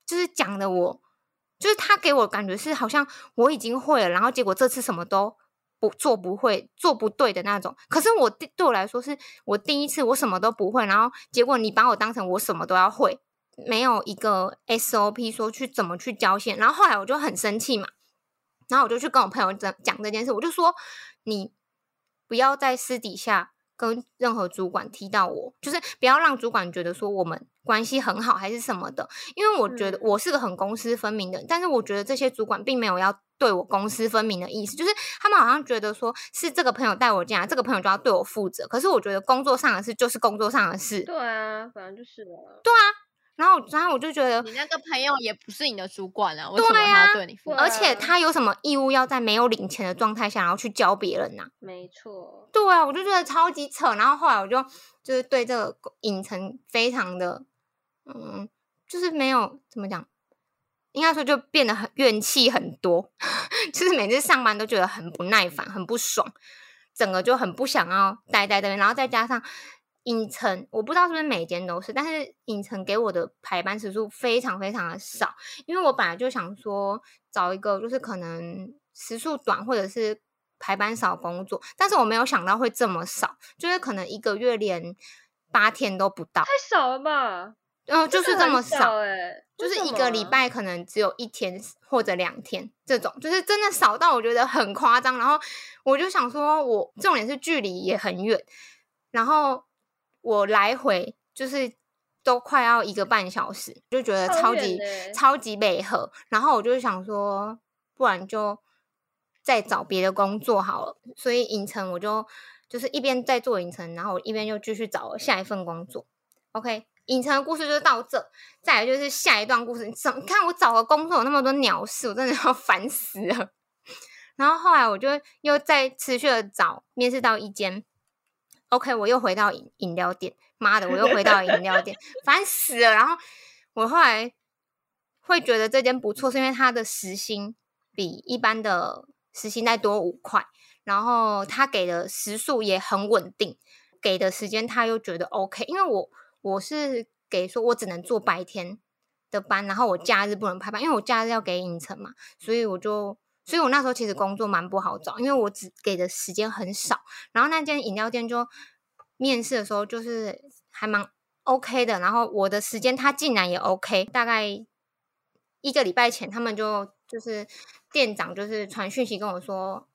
[0.05, 1.01] 就是讲的我，
[1.59, 3.05] 就是他给我感觉是好像
[3.35, 5.35] 我已经会了，然后结果这次什么都
[5.79, 7.75] 不做不会做不对的那种。
[7.89, 13.19] 可是我对我来说，是我第一次我什么都不会，然后结果你把我当成我什么都要会，
[13.65, 16.57] 没有一个 SOP 说去怎么去交线。
[16.57, 17.87] 然后后来我就很生气嘛，
[18.69, 20.75] 然后我就去跟我朋友讲讲这件事，我就说
[21.23, 21.53] 你
[22.27, 23.53] 不要在私底下。
[23.79, 34.89] 跟任何主管提到我，就是不要让主管觉得说我们关系很好还是什么的，因为我觉得我是个很公私分明的，但是我觉得这些主管并没有要对我公私分明的意思，就是
[35.21, 41.03] 他们好像觉得说是这个朋友带我进来，这个朋友就要对我负责，可是我觉得工作上的事就是工作上的事。
[41.03, 42.59] 对啊，反正就是了。
[42.63, 43.06] 对啊。
[43.37, 47.57] 然后，然后我就觉得你那个朋友也不是你的主管啊，为什么他要对你负责？
[47.57, 51.43] 而且他有什么义务要在没有领钱的状态下，然后去教别人呢？
[51.59, 52.49] 没错。
[52.51, 53.93] 对啊，我就觉得超级扯。
[53.93, 54.61] 然后后来我就
[55.03, 57.43] 就是对这个影城非常的，
[58.05, 58.49] 嗯，
[58.87, 60.07] 就是没有怎么讲，
[60.93, 63.11] 应该说就变得很怨气很多，
[63.71, 66.27] 就是每次上班都觉得很不耐烦、很不爽，
[66.95, 68.79] 整个就很不想要待在这边。
[68.79, 69.43] 然后再加上。
[70.07, 75.35] 影城我不知道是不是每间都是，但是影城给我的排班时数非常非常的少，
[75.65, 80.21] 因为我本来就想说找一个就是可能时数短或者是
[80.59, 84.95] 排班少工作，但是我没有想到会这么少，就是可能一个月连
[85.51, 87.55] 八天都不到，太少了吧？
[87.87, 95.17] 嗯，就是这么少，哎，就是一个礼拜可能只有一天或者两天这种，就是真的少到我觉得很夸张。
[95.17, 95.37] 然后
[95.83, 98.41] 我就想说，我重点是距离也很远，
[99.11, 99.67] 然后。
[100.27, 101.71] 我来回就是
[102.21, 104.77] 都快要一个半小时，就觉得超级
[105.15, 106.11] 超级美合。
[106.27, 107.57] 然后我就想说，
[107.95, 108.59] 不然就
[109.41, 110.97] 再找别的工作好了。
[111.15, 112.27] 所以影城我就
[112.67, 116.05] 就是一边在做影城，然后一边又继续找下一份工作。
[116.51, 118.29] OK，影城的故事就到这。
[118.61, 123.51] 再来就是下一段故事，你怎看我找个工作有那么多鸟事，我真的要 烦死了。
[124.35, 125.07] 然后后来我就
[125.39, 127.85] 又再持续的找，面试到一间。
[128.69, 131.95] OK，我又回到饮饮料店，妈的，我又回到饮料店，
[132.25, 132.91] 烦死了。
[132.91, 133.15] 然后
[133.73, 134.33] 我后来
[135.21, 137.55] 会觉得这间不错，是因为它的时薪
[137.93, 140.45] 比一般的时薪再多五块，
[140.83, 143.57] 然后他给的时速也很稳定，
[144.01, 145.63] 给的时间他又觉得 OK。
[145.65, 146.09] 因为我
[146.41, 148.79] 我是给说我只能做白天
[149.31, 153.17] 的班，然后我假日不能排班，因为我假日要给影城嘛，所以我就。
[153.47, 156.99] 所以我那时候其实工作蛮不好找，因为我只给的时间很少。
[157.31, 158.45] 然后那间饮料店就
[159.15, 161.07] 面试的时候就是还蛮
[161.43, 164.03] OK 的，然后我的时间他竟然也 OK。
[164.03, 164.43] 大概
[165.61, 167.47] 一个礼拜前，他们就就是
[167.89, 169.87] 店长就是传讯息跟我说，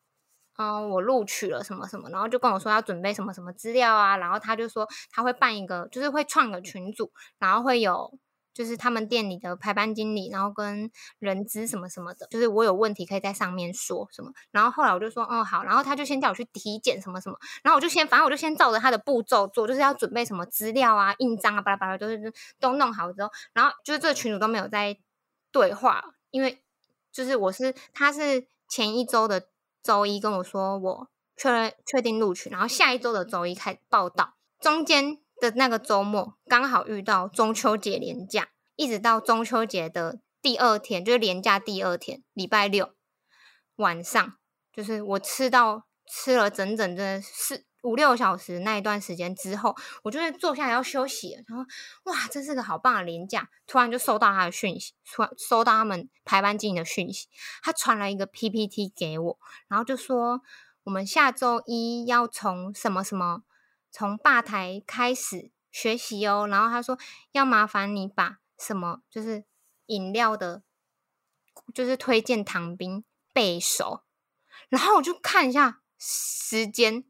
[0.56, 8.18] 嗯，我录取了什么什么，然后就跟我说要准备什么什么资料啊，然后他就说他会办一个，就是会创个群组，然后会有。
[8.54, 14.30] 就是他们店里的排班经理，然后跟人资什么什么的，就是我有问题可以在上面说什么。
[14.50, 24.98] 然后后来我就说，哦好，然后他就先叫我去体检什么什么，然后我就先，反正我就先照着他的步骤做，就是要准备什么资料啊、印章啊、巴拉巴拉，就是都弄好之后，然后就是这个群主都没有在
[25.50, 26.62] 对话，因为
[27.10, 29.46] 就是我是他是前一周的
[29.82, 35.18] 周一跟我说我确认确定录取，然后下一周的周一开报道，中间。
[35.42, 42.94] 的那个周末刚好遇到中秋节连假，一直到中秋节的第二天，就是连假第二天，礼拜六
[43.74, 44.36] 晚上，
[44.72, 49.74] 就是我吃到吃了整整的四五六小时那一段时间之后，
[50.04, 51.64] 我就是坐下来要休息，然后
[52.04, 57.26] 哇，真是个好棒的连假，突然就收到他的讯息，突然收到他们排班经理的讯息，
[57.64, 60.40] 他传了一个 PPT 给我，然后就说
[60.84, 63.42] 我们下周一要从什么什么。
[63.92, 66.98] 从吧台开始学习哦，然后他说
[67.32, 69.44] 要麻烦你把什么就是
[69.86, 70.62] 饮料的，
[71.74, 74.02] 就是推荐糖冰背熟，
[74.70, 77.04] 然后我就看一下时间，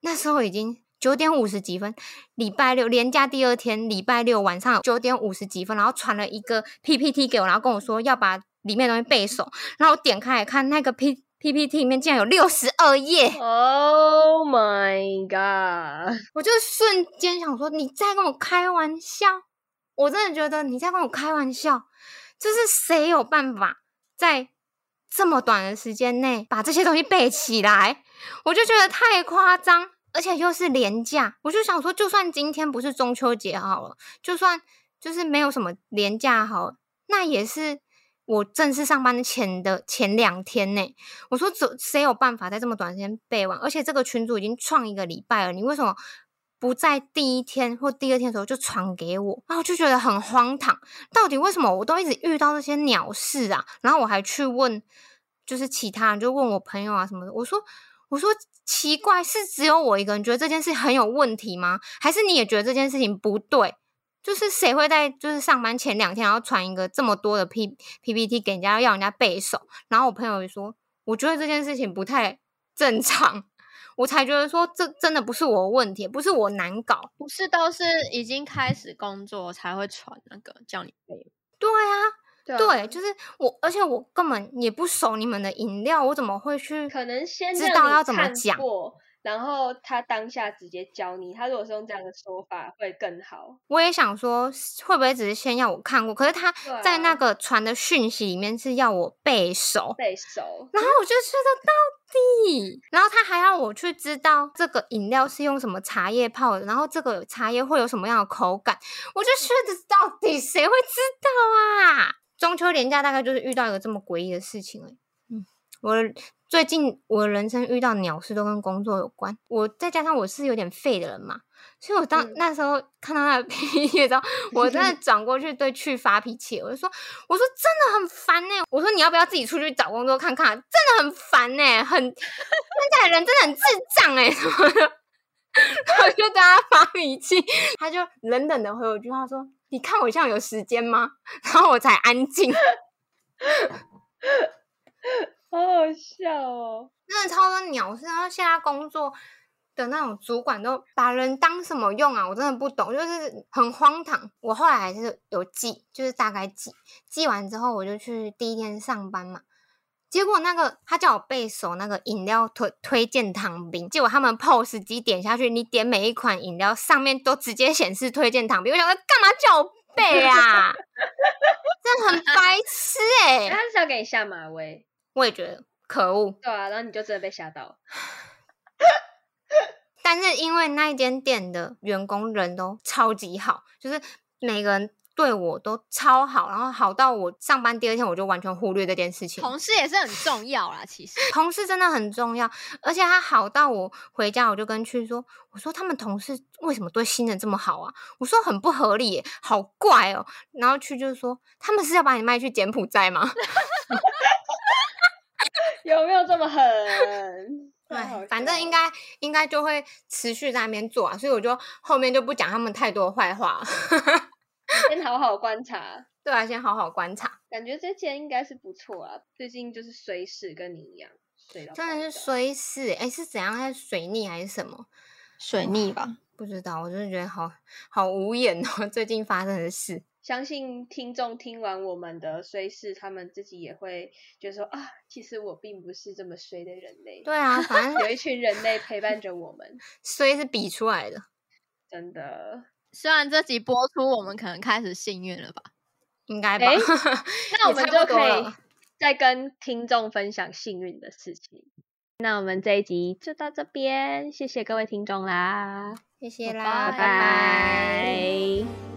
[0.00, 1.94] 那时候已经九点五十几分，
[2.34, 11.24] 礼拜六连假第二天，礼拜六晚上九点五十几分，然后传了一个 PPT 给我，然后跟我说要把里面东西背熟，然后我点开看那个 P。
[11.42, 16.16] PPT 里面竟然有六十二页！Oh my god！
[16.34, 19.26] 我就瞬间想说，你在跟我开玩笑？
[19.96, 21.82] 我真的觉得你在跟我开玩笑。
[22.38, 23.82] 就是谁有办法
[24.16, 24.50] 在
[25.10, 28.04] 这么短的时间内把这些东西背起来？
[28.44, 31.38] 我就觉得太夸张，而且又是廉价。
[31.42, 34.62] 我就想说，就算今天不是中秋节好了，就算
[35.00, 36.74] 就是没有什么廉价好，
[37.08, 37.80] 那也是。
[38.32, 40.94] 我正式上班的前的前两天呢，
[41.28, 43.58] 我说怎谁有办法在这么短时间背完？
[43.58, 45.94] 而且这个群主已经创一个礼拜了，你为什么
[46.58, 49.42] 不在第一天或第二天的时候就传给我？
[49.46, 50.78] 然后就觉得很荒唐，
[51.12, 53.66] 到底为什么我都一直遇到这些鸟事啊？
[53.82, 54.82] 然后我还去问
[55.44, 57.58] 就是其他人就问我朋友啊什么的，我说
[58.08, 58.30] 我说
[58.64, 61.80] 奇怪，是只有我一个人觉得这件事很有问题吗？
[62.00, 63.74] 还是你也觉得这件事情不对？
[64.22, 69.60] 就是谁会在就是上班前两天然后传一个这么多的 P PPT 给人家要人家背熟？
[69.88, 72.38] 然后我朋友也说，我觉得这件事情不太
[72.74, 73.44] 正常。
[73.94, 81.30] 我才觉得说，这真的不是我问题，不是我难搞，不是都是已经开始工作才会传那个叫你背。
[81.58, 83.06] 对啊，对，就是
[83.38, 86.88] 我，而且我根本也不熟你们的饮料，我怎么会去？
[86.88, 88.56] 可能先知道要怎么讲。
[89.22, 93.56] 然后他当下直接教你，他如果是用这样的说法会更好。
[93.68, 94.50] 我也想说，
[94.84, 96.12] 会不会只是先要我看过？
[96.12, 96.52] 可是他
[96.82, 100.68] 在那个传的讯息里面是要我背熟，背熟。
[100.72, 101.72] 然后我就觉得到
[102.12, 108.76] 底，然后他还要我去知道这个饮料是用什么茶叶泡的，然后这个茶叶会有什么样的口感，
[109.14, 112.16] 我就觉得到底谁会知道啊？
[112.36, 114.88] 中秋连假大概就是遇到一个这么诡异的事情了。
[115.30, 115.46] 嗯，
[115.80, 115.94] 我。
[116.52, 121.40] 最近我人生遇到鸟事都跟工作有关，我再加上我是有点废的人嘛，
[121.80, 124.20] 所以我当那时候看到那个 PPT 之后，
[124.52, 126.86] 我真的转过去对去发脾气，我就说
[127.26, 130.48] ：“我说真的很烦呢，我说你要不要自己出去找工作看看？
[130.50, 132.12] 真的很烦呢，很现
[133.00, 133.62] 在人真的很智
[133.96, 134.92] 障哎什么的。
[136.04, 137.42] ”我就对他发脾气，
[137.80, 141.12] 他就冷冷的回我一句话说：“你看我像有时间吗？”
[141.50, 142.52] 然后我才安静。
[145.52, 146.90] 好好笑哦！
[147.06, 149.12] 真的超多鸟事，然后现在工作
[149.76, 152.26] 的那种主管都把人当什么用啊？
[152.26, 154.30] 我真的不懂，就是很荒唐。
[154.40, 156.70] 我后来还是有记，就是大概记，
[157.10, 159.42] 记完之后我就去第一天上班嘛。
[160.08, 168.72] 结果那个他叫我背熟那个饮料推推荐糖冰，结果他们 POS 机点下去，你点每一款饮料上面都直接显示推荐糖冰。
[168.72, 170.72] 我想说，干嘛叫我背啊？
[171.84, 173.50] 真的很白痴哎！
[173.50, 174.86] 他是要给你下马威。
[175.14, 177.76] 我也觉得可恶，对啊，然后你就真的被吓到了。
[180.02, 184.00] 但是因为那一间店的员工人都超级好，就是
[184.40, 189.42] 每个人对我都超好，然后好到我上班第二天我就完全忽略这件事情。
[189.42, 192.50] 同事也是很重要啦，其实同事真的很重要，
[192.82, 197.94] 而且他好到我回家我就跟去说，我说他们同事为什么对新人这么好啊？
[198.18, 200.26] 我说很不合理，好怪哦。
[200.52, 203.30] 然后去就是说，他们是要把你卖去柬埔寨吗？
[205.84, 207.72] 有没有这么狠？
[207.88, 208.90] 对，反正应该
[209.20, 213.62] 应该就会持续在那边做啊，所以我就后面就不讲他们太多坏话，
[214.88, 216.06] 先 好好观察。
[216.24, 217.40] 对啊，先好好观察。
[217.50, 221.10] 感觉这间应该是不错啊，最近就是水死跟你一样，
[221.74, 223.74] 真的是水死，哎，是怎样？
[223.74, 224.86] 是水逆还是什么？
[225.38, 226.16] 水逆吧？
[226.36, 227.52] 不知道，我就是觉得好
[227.90, 230.02] 好无言哦，最近发生的事。
[230.22, 237.22] 相信听众听完我们的虽是他们自己也会觉得说啊，其实我并不是这么衰的人类。
[237.24, 239.76] 对啊，反正有一群人类陪伴着我们。
[240.04, 241.16] 衰是比出来的，
[241.90, 242.64] 真的。
[242.92, 245.62] 虽然这集播出，我们可能开始幸运了吧？
[246.26, 246.66] 应该吧。
[247.58, 248.44] 那我们就可以
[249.00, 251.64] 再跟听众分享幸运的事情。
[252.18, 258.91] 那我们这一集就到这边，谢谢各位听众啦，谢谢啦，拜拜。